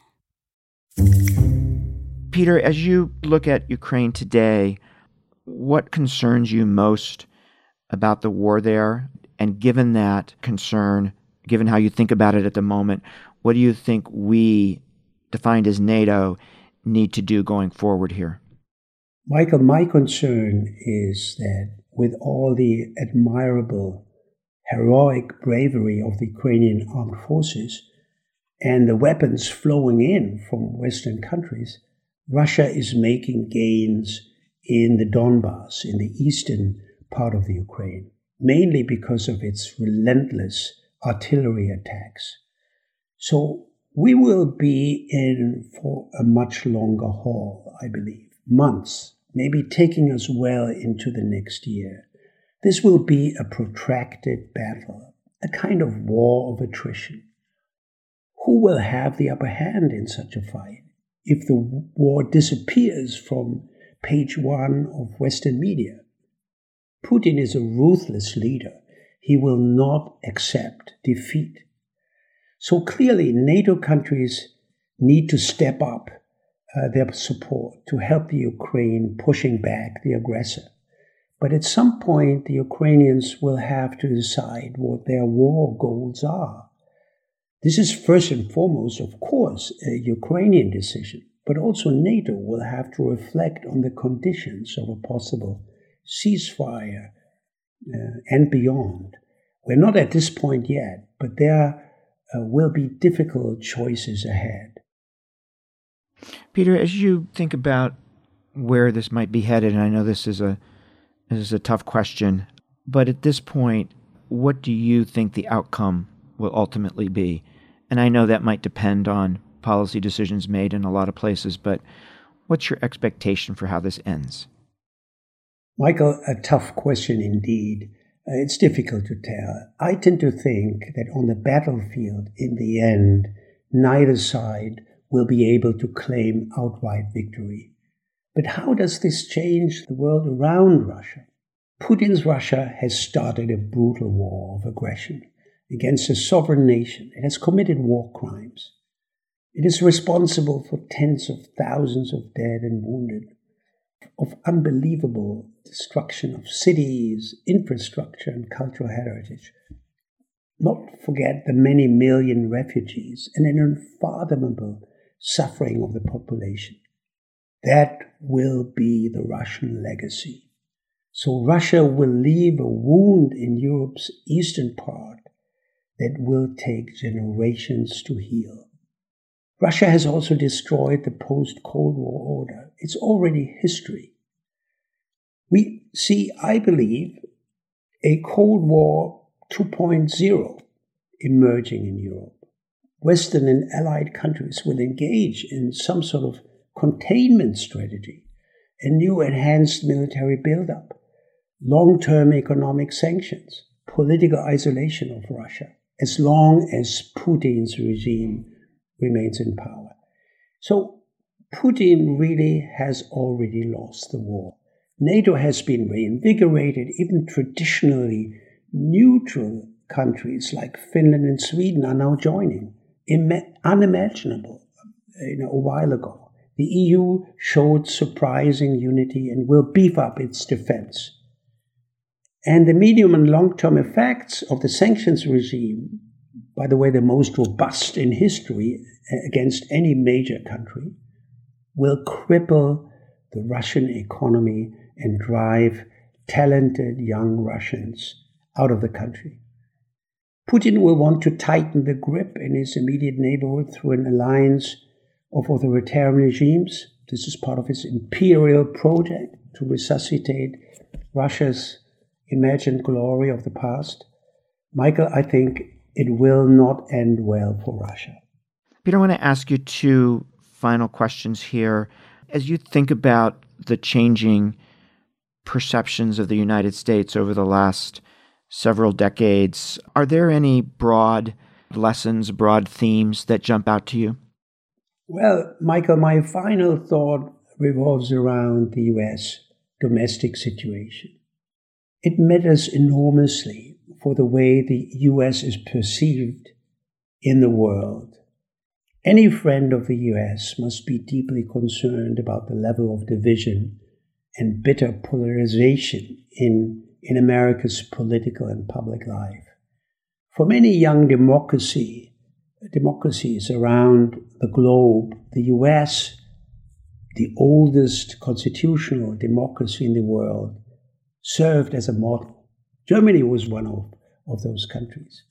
Peter, 2.31 2.59
as 2.59 2.85
you 2.85 3.13
look 3.23 3.47
at 3.47 3.69
Ukraine 3.69 4.11
today, 4.11 4.77
what 5.45 5.91
concerns 5.91 6.51
you 6.51 6.65
most 6.65 7.25
about 7.89 8.21
the 8.21 8.29
war 8.29 8.61
there? 8.61 9.09
And 9.37 9.59
given 9.59 9.93
that 9.93 10.33
concern, 10.41 11.13
given 11.47 11.67
how 11.67 11.77
you 11.77 11.89
think 11.89 12.11
about 12.11 12.35
it 12.35 12.45
at 12.45 12.53
the 12.53 12.61
moment, 12.61 13.03
what 13.41 13.53
do 13.53 13.59
you 13.59 13.73
think 13.73 14.07
we, 14.09 14.81
defined 15.31 15.67
as 15.67 15.79
NATO, 15.79 16.37
need 16.85 17.13
to 17.13 17.21
do 17.21 17.43
going 17.43 17.69
forward 17.69 18.11
here? 18.11 18.39
Michael, 19.27 19.59
my 19.59 19.85
concern 19.85 20.75
is 20.79 21.35
that 21.37 21.71
with 21.91 22.13
all 22.21 22.55
the 22.55 22.93
admirable, 22.97 24.05
heroic 24.69 25.41
bravery 25.41 26.01
of 26.01 26.17
the 26.17 26.27
Ukrainian 26.27 26.87
armed 26.95 27.21
forces 27.27 27.83
and 28.61 28.87
the 28.87 28.95
weapons 28.95 29.49
flowing 29.49 30.01
in 30.01 30.45
from 30.49 30.77
Western 30.77 31.21
countries, 31.21 31.79
Russia 32.29 32.67
is 32.67 32.95
making 32.95 33.49
gains 33.49 34.21
in 34.63 34.97
the 34.97 35.05
Donbass, 35.05 35.83
in 35.83 35.97
the 35.97 36.13
eastern 36.17 36.81
part 37.11 37.35
of 37.35 37.45
the 37.45 37.55
Ukraine, 37.55 38.11
mainly 38.39 38.83
because 38.83 39.27
of 39.27 39.41
its 39.41 39.75
relentless 39.79 40.73
artillery 41.05 41.69
attacks. 41.69 42.37
So 43.17 43.67
we 43.95 44.13
will 44.13 44.45
be 44.45 45.07
in 45.09 45.69
for 45.81 46.09
a 46.19 46.23
much 46.23 46.65
longer 46.65 47.07
haul, 47.07 47.75
I 47.81 47.87
believe, 47.87 48.29
months, 48.47 49.15
maybe 49.33 49.63
taking 49.63 50.11
us 50.11 50.27
well 50.29 50.67
into 50.67 51.11
the 51.11 51.23
next 51.23 51.67
year. 51.67 52.07
This 52.63 52.81
will 52.83 52.99
be 52.99 53.35
a 53.39 53.43
protracted 53.43 54.53
battle, 54.53 55.15
a 55.43 55.49
kind 55.49 55.81
of 55.81 55.97
war 55.97 56.53
of 56.53 56.61
attrition. 56.61 57.23
Who 58.45 58.61
will 58.61 58.79
have 58.79 59.17
the 59.17 59.29
upper 59.29 59.47
hand 59.47 59.91
in 59.91 60.07
such 60.07 60.35
a 60.35 60.41
fight? 60.41 60.83
If 61.23 61.45
the 61.47 61.55
war 61.55 62.23
disappears 62.23 63.17
from 63.17 63.69
page 64.01 64.37
one 64.37 64.87
of 64.93 65.19
Western 65.19 65.59
media, 65.59 65.99
Putin 67.05 67.39
is 67.39 67.55
a 67.55 67.59
ruthless 67.59 68.35
leader. 68.35 68.73
He 69.19 69.37
will 69.37 69.57
not 69.57 70.17
accept 70.27 70.93
defeat. 71.03 71.59
So 72.57 72.81
clearly, 72.81 73.31
NATO 73.33 73.75
countries 73.75 74.49
need 74.99 75.29
to 75.29 75.37
step 75.37 75.81
up 75.81 76.09
uh, 76.75 76.87
their 76.93 77.11
support 77.11 77.85
to 77.87 77.97
help 77.97 78.29
the 78.29 78.37
Ukraine 78.37 79.17
pushing 79.19 79.61
back 79.61 80.03
the 80.03 80.13
aggressor. 80.13 80.63
But 81.39 81.53
at 81.53 81.63
some 81.63 81.99
point, 81.99 82.45
the 82.45 82.53
Ukrainians 82.53 83.41
will 83.41 83.57
have 83.57 83.97
to 83.99 84.07
decide 84.07 84.73
what 84.77 85.05
their 85.05 85.25
war 85.25 85.75
goals 85.77 86.23
are. 86.23 86.69
This 87.63 87.77
is 87.77 87.93
first 87.93 88.31
and 88.31 88.51
foremost, 88.51 88.99
of 88.99 89.19
course, 89.19 89.71
a 89.87 89.99
Ukrainian 90.03 90.71
decision, 90.71 91.21
but 91.45 91.57
also 91.57 91.91
NATO 91.91 92.33
will 92.33 92.63
have 92.63 92.91
to 92.95 93.03
reflect 93.03 93.65
on 93.69 93.81
the 93.81 93.91
conditions 93.91 94.75
of 94.79 94.89
a 94.89 95.07
possible 95.07 95.63
ceasefire 96.05 97.09
uh, 97.87 98.17
and 98.27 98.49
beyond. 98.49 99.15
We're 99.65 99.75
not 99.75 99.95
at 99.95 100.09
this 100.09 100.29
point 100.29 100.69
yet, 100.69 101.07
but 101.19 101.37
there 101.37 101.91
uh, 102.33 102.39
will 102.41 102.71
be 102.71 102.87
difficult 102.87 103.61
choices 103.61 104.25
ahead. 104.25 104.73
Peter, 106.53 106.75
as 106.75 106.99
you 106.99 107.27
think 107.35 107.53
about 107.53 107.93
where 108.53 108.91
this 108.91 109.11
might 109.11 109.31
be 109.31 109.41
headed, 109.41 109.73
and 109.73 109.81
I 109.81 109.89
know 109.89 110.03
this 110.03 110.25
is 110.25 110.41
a 110.41 110.57
this 111.29 111.39
is 111.39 111.53
a 111.53 111.59
tough 111.59 111.85
question, 111.85 112.47
but 112.85 113.07
at 113.07 113.21
this 113.21 113.39
point, 113.39 113.91
what 114.29 114.61
do 114.61 114.71
you 114.73 115.05
think 115.05 115.33
the 115.33 115.47
outcome 115.47 116.07
will 116.37 116.53
ultimately 116.53 117.07
be? 117.07 117.43
And 117.91 117.99
I 117.99 118.07
know 118.07 118.25
that 118.25 118.41
might 118.41 118.61
depend 118.61 119.09
on 119.09 119.39
policy 119.61 119.99
decisions 119.99 120.47
made 120.47 120.73
in 120.73 120.85
a 120.85 120.91
lot 120.91 121.09
of 121.09 121.15
places, 121.15 121.57
but 121.57 121.81
what's 122.47 122.69
your 122.69 122.79
expectation 122.81 123.53
for 123.53 123.67
how 123.67 123.81
this 123.81 123.99
ends? 124.05 124.47
Michael, 125.77 126.21
a 126.25 126.35
tough 126.41 126.73
question 126.73 127.21
indeed. 127.21 127.89
Uh, 128.25 128.39
it's 128.39 128.57
difficult 128.57 129.05
to 129.07 129.15
tell. 129.21 129.73
I 129.77 129.95
tend 129.95 130.21
to 130.21 130.31
think 130.31 130.93
that 130.95 131.11
on 131.13 131.27
the 131.27 131.35
battlefield, 131.35 132.29
in 132.37 132.55
the 132.55 132.79
end, 132.79 133.27
neither 133.73 134.15
side 134.15 134.85
will 135.09 135.25
be 135.25 135.53
able 135.53 135.73
to 135.73 135.87
claim 135.89 136.49
outright 136.57 137.05
victory. 137.13 137.71
But 138.33 138.47
how 138.47 138.73
does 138.73 138.99
this 138.99 139.27
change 139.27 139.85
the 139.87 139.95
world 139.95 140.27
around 140.27 140.87
Russia? 140.87 141.25
Putin's 141.81 142.25
Russia 142.25 142.73
has 142.79 142.97
started 142.97 143.49
a 143.49 143.57
brutal 143.57 144.09
war 144.09 144.59
of 144.59 144.65
aggression 144.65 145.23
against 145.71 146.09
a 146.09 146.15
sovereign 146.15 146.65
nation. 146.65 147.11
It 147.15 147.23
has 147.23 147.37
committed 147.37 147.79
war 147.79 148.11
crimes. 148.13 148.73
It 149.53 149.65
is 149.65 149.81
responsible 149.81 150.65
for 150.69 150.79
tens 150.89 151.29
of 151.29 151.47
thousands 151.57 152.13
of 152.13 152.33
dead 152.33 152.61
and 152.61 152.83
wounded, 152.83 153.35
of 154.19 154.33
unbelievable 154.45 155.49
destruction 155.65 156.35
of 156.35 156.47
cities, 156.47 157.35
infrastructure, 157.47 158.31
and 158.31 158.49
cultural 158.49 158.89
heritage. 158.89 159.51
Not 160.59 161.01
forget 161.03 161.43
the 161.45 161.53
many 161.53 161.87
million 161.87 162.49
refugees 162.49 163.29
and 163.35 163.45
an 163.45 163.59
unfathomable 163.59 164.87
suffering 165.19 165.83
of 165.83 165.93
the 165.93 166.01
population. 166.01 166.77
That 167.63 167.99
will 168.19 168.63
be 168.63 169.09
the 169.11 169.23
Russian 169.23 169.83
legacy. 169.83 170.49
So 171.11 171.43
Russia 171.45 171.83
will 171.83 172.09
leave 172.09 172.59
a 172.59 172.65
wound 172.65 173.33
in 173.33 173.59
Europe's 173.59 174.11
eastern 174.27 174.75
part 174.75 175.20
that 176.01 176.15
will 176.17 176.49
take 176.57 176.95
generations 176.95 178.01
to 178.03 178.15
heal. 178.17 178.67
Russia 179.61 179.85
has 179.85 180.07
also 180.07 180.33
destroyed 180.33 181.03
the 181.03 181.11
post 181.11 181.61
Cold 181.63 181.95
War 181.95 182.39
order. 182.39 182.71
It's 182.79 182.95
already 182.95 183.55
history. 183.61 184.13
We 185.51 185.83
see, 185.93 186.31
I 186.41 186.57
believe, 186.57 187.19
a 188.03 188.19
Cold 188.25 188.63
War 188.63 189.27
2.0 189.53 190.61
emerging 191.19 191.85
in 191.85 191.99
Europe. 191.99 192.33
Western 192.97 193.47
and 193.47 193.69
allied 193.71 194.11
countries 194.13 194.63
will 194.65 194.79
engage 194.79 195.45
in 195.51 195.71
some 195.71 196.01
sort 196.01 196.35
of 196.35 196.41
containment 196.75 197.59
strategy, 197.59 198.25
a 198.81 198.89
new 198.89 199.21
enhanced 199.21 199.83
military 199.83 200.37
buildup, 200.43 200.99
long 201.61 201.99
term 201.99 202.33
economic 202.33 202.91
sanctions, 202.91 203.63
political 203.87 204.39
isolation 204.39 205.11
of 205.11 205.29
Russia, 205.29 205.75
as 206.01 206.19
long 206.19 206.69
as 206.73 207.11
Putin's 207.15 207.77
regime 207.77 208.45
remains 208.99 209.39
in 209.39 209.55
power. 209.55 209.89
So 210.59 211.01
Putin 211.53 212.19
really 212.19 212.67
has 212.77 213.03
already 213.11 213.63
lost 213.65 214.11
the 214.11 214.19
war. 214.19 214.55
NATO 214.99 215.35
has 215.35 215.61
been 215.61 215.89
reinvigorated, 215.89 216.87
even 216.97 217.25
traditionally 217.27 218.39
neutral 218.71 219.67
countries 219.89 220.53
like 220.53 220.77
Finland 220.77 221.25
and 221.25 221.41
Sweden 221.41 221.85
are 221.85 221.93
now 221.93 222.15
joining. 222.15 222.73
unimaginable 223.63 224.61
you 225.19 225.37
know, 225.37 225.49
a 225.49 225.55
while 225.55 225.91
ago. 225.91 226.31
The 226.57 226.63
EU 226.65 227.25
showed 227.37 227.87
surprising 227.87 228.75
unity 228.75 229.29
and 229.29 229.47
will 229.47 229.63
beef 229.63 229.97
up 229.97 230.19
its 230.19 230.45
defense. 230.45 231.11
And 232.45 232.67
the 232.67 232.73
medium 232.73 233.13
and 233.13 233.29
long 233.29 233.55
term 233.55 233.77
effects 233.77 234.41
of 234.43 234.61
the 234.61 234.69
sanctions 234.69 235.27
regime, 235.27 235.99
by 236.57 236.67
the 236.67 236.77
way, 236.77 236.89
the 236.89 237.01
most 237.01 237.37
robust 237.37 237.97
in 237.97 238.11
history 238.11 238.83
uh, 239.11 239.17
against 239.27 239.65
any 239.71 239.93
major 239.93 240.39
country, 240.47 240.91
will 241.75 242.03
cripple 242.03 242.89
the 243.33 243.45
Russian 243.47 243.89
economy 243.89 244.73
and 244.97 245.19
drive 245.19 245.85
talented 246.27 246.99
young 246.99 247.37
Russians 247.37 248.15
out 248.57 248.71
of 248.71 248.81
the 248.81 248.89
country. 248.89 249.39
Putin 250.49 250.81
will 250.81 250.95
want 250.95 251.21
to 251.23 251.31
tighten 251.31 251.85
the 251.85 251.93
grip 251.93 252.35
in 252.37 252.55
his 252.55 252.75
immediate 252.75 253.15
neighborhood 253.17 253.73
through 253.73 253.91
an 253.91 254.07
alliance 254.07 254.75
of 255.31 255.49
authoritarian 255.49 256.15
regimes. 256.15 256.87
This 257.09 257.27
is 257.27 257.35
part 257.35 257.59
of 257.59 257.67
his 257.67 257.85
imperial 257.85 258.65
project 258.65 259.35
to 259.55 259.65
resuscitate 259.65 260.55
Russia's 261.13 261.80
imagined 262.31 262.83
glory 262.83 263.29
of 263.29 263.43
the 263.43 263.51
past. 263.51 264.05
Michael, 264.73 265.09
I 265.13 265.21
think 265.21 265.61
it 265.95 266.07
will 266.09 266.47
not 266.47 266.85
end 266.91 267.19
well 267.21 267.59
for 267.63 267.77
Russia. 267.79 268.13
Peter, 268.83 268.97
I 268.97 268.99
want 268.99 269.11
to 269.11 269.23
ask 269.23 269.51
you 269.51 269.57
two 269.57 270.25
final 270.53 270.87
questions 270.87 271.41
here. 271.41 271.89
As 272.29 272.49
you 272.49 272.57
think 272.57 272.89
about 272.89 273.43
the 273.65 273.77
changing 273.77 274.55
perceptions 275.45 276.19
of 276.19 276.27
the 276.27 276.35
United 276.35 276.73
States 276.73 277.15
over 277.15 277.33
the 277.33 277.45
last 277.45 278.01
several 278.49 278.91
decades. 278.91 279.79
Are 279.95 280.05
there 280.05 280.29
any 280.29 280.61
broad 280.61 281.33
lessons, 281.73 282.31
broad 282.31 282.67
themes 282.67 283.25
that 283.25 283.41
jump 283.41 283.67
out 283.67 283.85
to 283.87 283.97
you? 283.97 284.17
Well, 285.07 285.55
Michael, 285.59 285.97
my 285.97 286.21
final 286.21 286.77
thought 286.77 287.33
revolves 287.57 288.11
around 288.11 288.73
the 288.73 288.83
US 288.83 289.39
domestic 289.79 290.35
situation. 290.35 291.11
It 292.03 292.17
matters 292.17 292.67
enormously 292.67 293.77
for 294.01 294.15
the 294.15 294.25
way 294.25 294.61
the 294.61 294.87
US 294.91 295.43
is 295.43 295.57
perceived 295.57 296.49
in 297.21 297.41
the 297.41 297.49
world. 297.49 298.15
Any 299.05 299.29
friend 299.29 299.73
of 299.73 299.87
the 299.87 299.97
US 299.97 300.55
must 300.57 300.85
be 300.85 300.97
deeply 300.97 301.43
concerned 301.43 302.19
about 302.19 302.47
the 302.47 302.55
level 302.55 302.93
of 302.93 303.07
division 303.07 303.79
and 304.37 304.63
bitter 304.63 304.91
polarization 305.03 306.23
in 306.31 306.83
in 307.03 307.17
America's 307.17 307.81
political 307.81 308.47
and 308.47 308.67
public 308.67 309.07
life. 309.07 309.47
For 310.37 310.45
many 310.45 310.77
young 310.77 311.07
democracy, 311.07 312.13
democracies 312.71 313.49
around 313.49 314.15
the 314.39 314.47
globe, 314.47 315.15
the 315.33 315.43
US, 315.43 316.15
the 317.15 317.33
oldest 317.37 318.19
constitutional 318.19 319.15
democracy 319.15 319.85
in 319.85 319.93
the 319.93 320.03
world, 320.03 320.55
served 321.21 321.73
as 321.73 321.87
a 321.87 321.93
model. 321.93 322.47
Germany 322.87 323.23
was 323.23 323.47
one 323.47 323.67
of, 323.67 323.93
of 324.27 324.41
those 324.43 324.67
countries. 324.71 325.23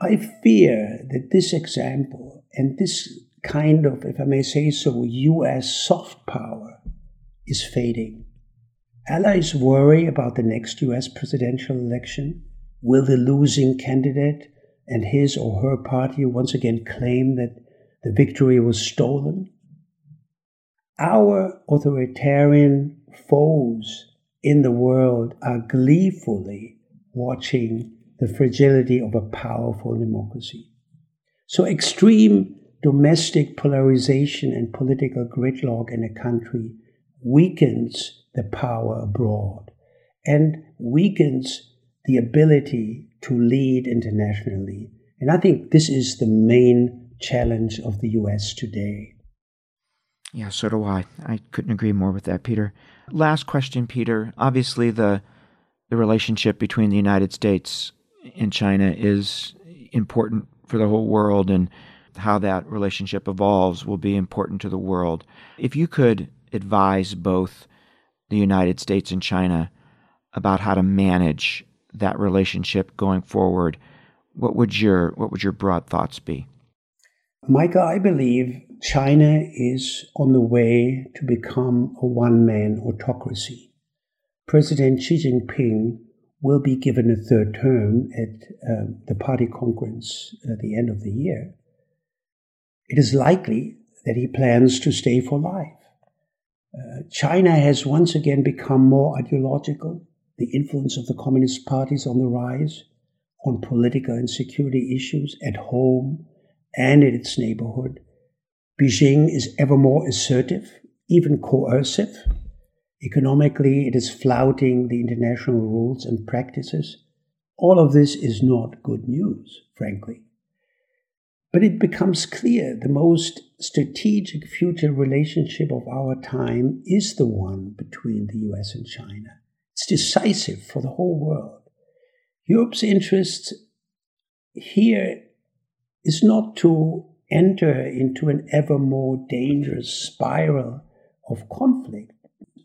I 0.00 0.16
fear 0.42 1.00
that 1.10 1.30
this 1.32 1.52
example 1.52 2.44
and 2.54 2.78
this 2.78 3.08
kind 3.42 3.86
of, 3.86 4.04
if 4.04 4.20
I 4.20 4.24
may 4.24 4.42
say 4.42 4.70
so, 4.70 5.02
US 5.04 5.74
soft 5.74 6.26
power 6.26 6.80
is 7.46 7.64
fading. 7.64 8.24
Allies 9.08 9.54
worry 9.54 10.06
about 10.06 10.34
the 10.34 10.42
next 10.42 10.82
US 10.82 11.08
presidential 11.08 11.76
election. 11.76 12.44
Will 12.82 13.04
the 13.04 13.16
losing 13.16 13.78
candidate 13.78 14.52
and 14.86 15.04
his 15.04 15.36
or 15.36 15.62
her 15.62 15.76
party 15.76 16.24
once 16.24 16.54
again 16.54 16.84
claim 16.84 17.36
that 17.36 17.56
the 18.04 18.12
victory 18.12 18.60
was 18.60 18.80
stolen? 18.80 19.50
Our 20.98 21.60
authoritarian 21.68 23.00
foes 23.28 24.07
in 24.42 24.62
the 24.62 24.70
world 24.70 25.34
are 25.42 25.66
gleefully 25.68 26.78
watching 27.12 27.96
the 28.20 28.28
fragility 28.28 29.00
of 29.00 29.14
a 29.14 29.28
powerful 29.28 29.98
democracy. 29.98 30.68
So, 31.46 31.64
extreme 31.64 32.54
domestic 32.82 33.56
polarization 33.56 34.52
and 34.52 34.72
political 34.72 35.26
gridlock 35.26 35.92
in 35.92 36.04
a 36.04 36.22
country 36.22 36.72
weakens 37.24 38.22
the 38.34 38.44
power 38.44 39.00
abroad 39.02 39.70
and 40.24 40.62
weakens 40.78 41.72
the 42.04 42.16
ability 42.16 43.08
to 43.22 43.38
lead 43.38 43.86
internationally. 43.86 44.90
And 45.20 45.30
I 45.30 45.38
think 45.38 45.70
this 45.70 45.88
is 45.88 46.18
the 46.18 46.26
main 46.26 47.10
challenge 47.20 47.80
of 47.80 48.00
the 48.00 48.10
US 48.10 48.54
today. 48.54 49.14
Yeah, 50.32 50.50
so 50.50 50.68
do 50.68 50.84
I. 50.84 51.04
I 51.24 51.40
couldn't 51.50 51.72
agree 51.72 51.92
more 51.92 52.12
with 52.12 52.24
that, 52.24 52.42
Peter. 52.42 52.72
Last 53.10 53.46
question, 53.46 53.86
Peter. 53.86 54.32
Obviously, 54.36 54.90
the 54.90 55.22
the 55.90 55.96
relationship 55.96 56.58
between 56.58 56.90
the 56.90 56.96
United 56.96 57.32
States 57.32 57.92
and 58.36 58.52
China 58.52 58.94
is 58.96 59.54
important 59.92 60.46
for 60.66 60.76
the 60.76 60.86
whole 60.86 61.06
world, 61.06 61.50
and 61.50 61.70
how 62.16 62.38
that 62.38 62.66
relationship 62.66 63.28
evolves 63.28 63.86
will 63.86 63.96
be 63.96 64.16
important 64.16 64.60
to 64.60 64.68
the 64.68 64.78
world. 64.78 65.24
If 65.56 65.76
you 65.76 65.86
could 65.86 66.28
advise 66.52 67.14
both 67.14 67.66
the 68.28 68.36
United 68.36 68.80
States 68.80 69.10
and 69.10 69.22
China 69.22 69.70
about 70.34 70.60
how 70.60 70.74
to 70.74 70.82
manage 70.82 71.64
that 71.94 72.18
relationship 72.18 72.96
going 72.96 73.22
forward, 73.22 73.78
what 74.34 74.54
would 74.54 74.78
your 74.78 75.12
what 75.16 75.30
would 75.30 75.42
your 75.42 75.52
broad 75.52 75.86
thoughts 75.86 76.18
be? 76.18 76.46
Michael, 77.48 77.82
I 77.82 77.98
believe 77.98 78.60
China 78.80 79.42
is 79.54 80.06
on 80.16 80.32
the 80.32 80.40
way 80.40 81.06
to 81.16 81.24
become 81.24 81.96
a 82.00 82.06
one-man 82.06 82.80
autocracy. 82.86 83.72
President 84.46 85.02
Xi 85.02 85.16
Jinping 85.16 85.98
will 86.40 86.60
be 86.60 86.76
given 86.76 87.10
a 87.10 87.28
third 87.28 87.58
term 87.60 88.08
at 88.16 88.46
uh, 88.68 88.84
the 89.06 89.14
party 89.14 89.46
congress 89.46 90.36
at 90.50 90.60
the 90.60 90.76
end 90.76 90.88
of 90.88 91.02
the 91.02 91.10
year. 91.10 91.54
It 92.88 92.98
is 92.98 93.12
likely 93.12 93.76
that 94.04 94.16
he 94.16 94.28
plans 94.28 94.80
to 94.80 94.92
stay 94.92 95.20
for 95.20 95.38
life. 95.38 95.74
Uh, 96.74 97.02
China 97.10 97.50
has 97.50 97.84
once 97.84 98.14
again 98.14 98.42
become 98.42 98.82
more 98.82 99.18
ideological. 99.18 100.06
The 100.38 100.50
influence 100.54 100.96
of 100.96 101.06
the 101.06 101.20
Communist 101.20 101.66
parties 101.66 102.06
on 102.06 102.18
the 102.18 102.28
rise 102.28 102.84
on 103.44 103.60
political 103.60 104.14
and 104.14 104.28
security 104.28 104.94
issues 104.94 105.36
at 105.46 105.56
home 105.56 106.26
and 106.76 107.02
in 107.02 107.14
its 107.14 107.38
neighborhood. 107.38 108.00
Beijing 108.80 109.28
is 109.28 109.54
ever 109.58 109.76
more 109.76 110.06
assertive, 110.08 110.70
even 111.08 111.38
coercive. 111.38 112.16
Economically, 113.02 113.88
it 113.88 113.96
is 113.96 114.10
flouting 114.10 114.88
the 114.88 115.00
international 115.00 115.60
rules 115.60 116.04
and 116.04 116.26
practices. 116.26 117.04
All 117.56 117.80
of 117.80 117.92
this 117.92 118.14
is 118.14 118.42
not 118.42 118.82
good 118.82 119.08
news, 119.08 119.62
frankly. 119.76 120.22
But 121.52 121.64
it 121.64 121.80
becomes 121.80 122.26
clear 122.26 122.78
the 122.80 122.88
most 122.88 123.40
strategic 123.60 124.46
future 124.46 124.92
relationship 124.92 125.72
of 125.72 125.88
our 125.88 126.14
time 126.20 126.82
is 126.84 127.16
the 127.16 127.26
one 127.26 127.74
between 127.76 128.28
the 128.28 128.38
US 128.50 128.74
and 128.74 128.86
China. 128.86 129.40
It's 129.72 129.86
decisive 129.86 130.62
for 130.62 130.82
the 130.82 130.90
whole 130.90 131.18
world. 131.18 131.62
Europe's 132.46 132.82
interest 132.82 133.54
here 134.52 135.22
is 136.04 136.22
not 136.22 136.56
to 136.56 137.04
enter 137.30 137.86
into 137.86 138.28
an 138.28 138.48
ever 138.52 138.78
more 138.78 139.24
dangerous 139.28 139.92
spiral 139.92 140.82
of 141.28 141.48
conflict 141.48 142.12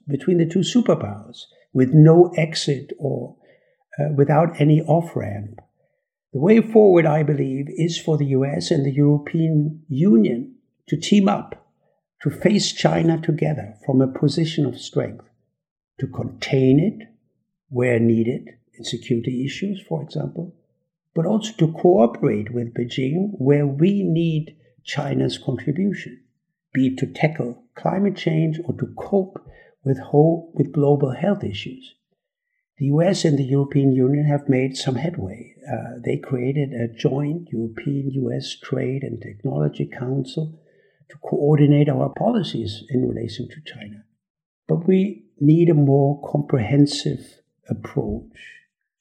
between 0.07 0.37
the 0.37 0.45
two 0.45 0.59
superpowers 0.59 1.43
with 1.73 1.93
no 1.93 2.31
exit 2.37 2.93
or 2.97 3.35
uh, 3.99 4.13
without 4.15 4.59
any 4.59 4.81
off 4.81 5.15
ramp. 5.15 5.59
The 6.33 6.39
way 6.39 6.61
forward, 6.61 7.05
I 7.05 7.23
believe, 7.23 7.67
is 7.69 7.99
for 7.99 8.17
the 8.17 8.27
US 8.27 8.71
and 8.71 8.85
the 8.85 8.91
European 8.91 9.83
Union 9.87 10.55
to 10.87 10.97
team 10.97 11.27
up, 11.27 11.67
to 12.21 12.29
face 12.29 12.71
China 12.71 13.21
together 13.21 13.75
from 13.85 14.01
a 14.01 14.07
position 14.07 14.65
of 14.65 14.79
strength, 14.79 15.25
to 15.99 16.07
contain 16.07 16.79
it 16.79 17.07
where 17.69 17.99
needed 17.99 18.49
in 18.77 18.83
security 18.83 19.45
issues, 19.45 19.81
for 19.87 20.01
example, 20.01 20.55
but 21.15 21.25
also 21.25 21.53
to 21.53 21.71
cooperate 21.73 22.53
with 22.53 22.73
Beijing 22.73 23.31
where 23.37 23.67
we 23.67 24.03
need 24.03 24.55
China's 24.83 25.37
contribution, 25.37 26.21
be 26.73 26.87
it 26.87 26.97
to 26.97 27.07
tackle 27.07 27.63
climate 27.75 28.17
change 28.17 28.59
or 28.65 28.73
to 28.73 28.87
cope 28.97 29.45
with, 29.83 29.99
whole, 29.99 30.51
with 30.55 30.73
global 30.73 31.11
health 31.11 31.43
issues. 31.43 31.95
The 32.77 32.85
US 32.85 33.23
and 33.23 33.37
the 33.37 33.43
European 33.43 33.91
Union 33.91 34.25
have 34.25 34.49
made 34.49 34.75
some 34.75 34.95
headway. 34.95 35.55
Uh, 35.71 35.99
they 36.03 36.17
created 36.17 36.73
a 36.73 36.93
joint 36.93 37.49
European 37.51 38.09
US 38.11 38.57
Trade 38.59 39.03
and 39.03 39.21
Technology 39.21 39.85
Council 39.85 40.59
to 41.09 41.17
coordinate 41.17 41.89
our 41.89 42.09
policies 42.09 42.83
in 42.89 43.07
relation 43.07 43.47
to 43.49 43.61
China. 43.61 44.03
But 44.67 44.87
we 44.87 45.25
need 45.39 45.69
a 45.69 45.75
more 45.75 46.21
comprehensive 46.27 47.41
approach, 47.69 48.31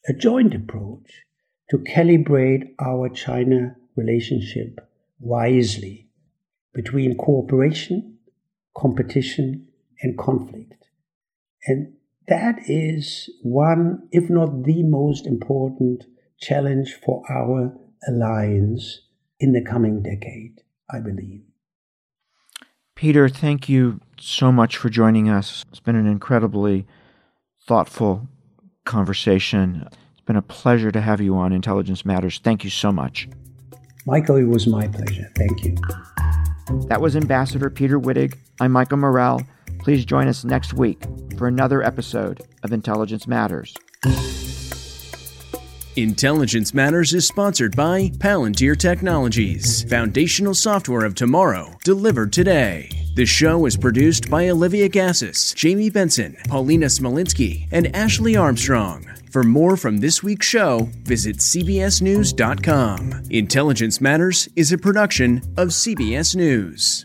a 0.07 0.13
joint 0.13 0.55
approach 0.55 1.23
to 1.71 1.79
calibrate 1.79 2.75
our 2.81 3.09
China 3.09 3.77
relationship 3.97 4.81
wisely 5.21 6.09
between 6.75 7.17
cooperation, 7.17 8.19
competition, 8.77 9.69
and 10.03 10.19
conflict. 10.19 10.89
And 11.67 11.95
that 12.29 12.57
is 12.67 13.31
one, 13.43 14.09
if 14.11 14.29
not 14.31 14.65
the 14.65 14.83
most 14.83 15.27
important 15.27 16.05
challenge 16.41 16.95
for 16.95 17.23
our 17.31 17.75
alliance 18.09 19.01
in 19.39 19.53
the 19.53 19.63
coming 19.63 20.03
decade, 20.03 20.61
I 20.91 21.01
believe. 21.01 21.43
Peter, 22.95 23.29
thank 23.29 23.69
you 23.69 24.01
so 24.19 24.53
much 24.53 24.77
for 24.77 24.89
joining 24.89 25.29
us. 25.29 25.65
It's 25.71 25.81
been 25.81 25.97
an 25.97 26.07
incredibly 26.07 26.87
thoughtful 27.67 28.29
conversation. 28.85 29.89
It's 30.33 30.37
been 30.37 30.39
a 30.39 30.61
pleasure 30.63 30.91
to 30.91 31.01
have 31.03 31.21
you 31.21 31.37
on 31.37 31.53
Intelligence 31.53 32.07
Matters. 32.07 32.41
Thank 32.43 32.65
you 32.65 32.71
so 32.71 32.91
much. 32.91 33.29
Michael, 34.07 34.37
it 34.37 34.45
was 34.45 34.67
my 34.67 34.89
pleasure. 34.89 35.31
Thank 35.37 35.63
you. 35.63 35.77
That 36.89 37.03
was 37.03 37.17
Ambassador 37.17 37.69
Peter 37.69 38.01
Wittig. 38.01 38.39
I'm 38.59 38.73
Michael 38.73 38.97
Morrell. 38.97 39.43
Please 39.81 40.07
join 40.07 40.29
us 40.29 40.43
next 40.43 40.73
week 40.73 41.05
for 41.37 41.49
another 41.49 41.83
episode 41.83 42.41
of 42.63 42.73
Intelligence 42.73 43.27
Matters. 43.27 43.75
Intelligence 45.97 46.73
Matters 46.73 47.13
is 47.13 47.27
sponsored 47.27 47.77
by 47.77 48.09
Palantir 48.17 48.79
Technologies, 48.79 49.85
foundational 49.91 50.55
software 50.55 51.05
of 51.05 51.15
tomorrow, 51.15 51.77
delivered 51.85 52.33
today. 52.33 52.89
The 53.15 53.27
show 53.27 53.67
is 53.67 53.77
produced 53.77 54.31
by 54.31 54.49
Olivia 54.49 54.89
Gazis, 54.89 55.55
Jamie 55.55 55.91
Benson, 55.91 56.35
Paulina 56.49 56.87
Smolinski, 56.87 57.69
and 57.73 57.95
Ashley 57.95 58.37
Armstrong. 58.37 59.07
For 59.31 59.43
more 59.43 59.77
from 59.77 59.99
this 59.99 60.23
week's 60.23 60.47
show, 60.47 60.89
visit 61.03 61.37
CBSNews.com. 61.37 63.25
Intelligence 63.29 64.01
Matters 64.01 64.49
is 64.57 64.73
a 64.73 64.79
production 64.79 65.43
of 65.59 65.69
CBS 65.69 66.35
News. 66.35 67.05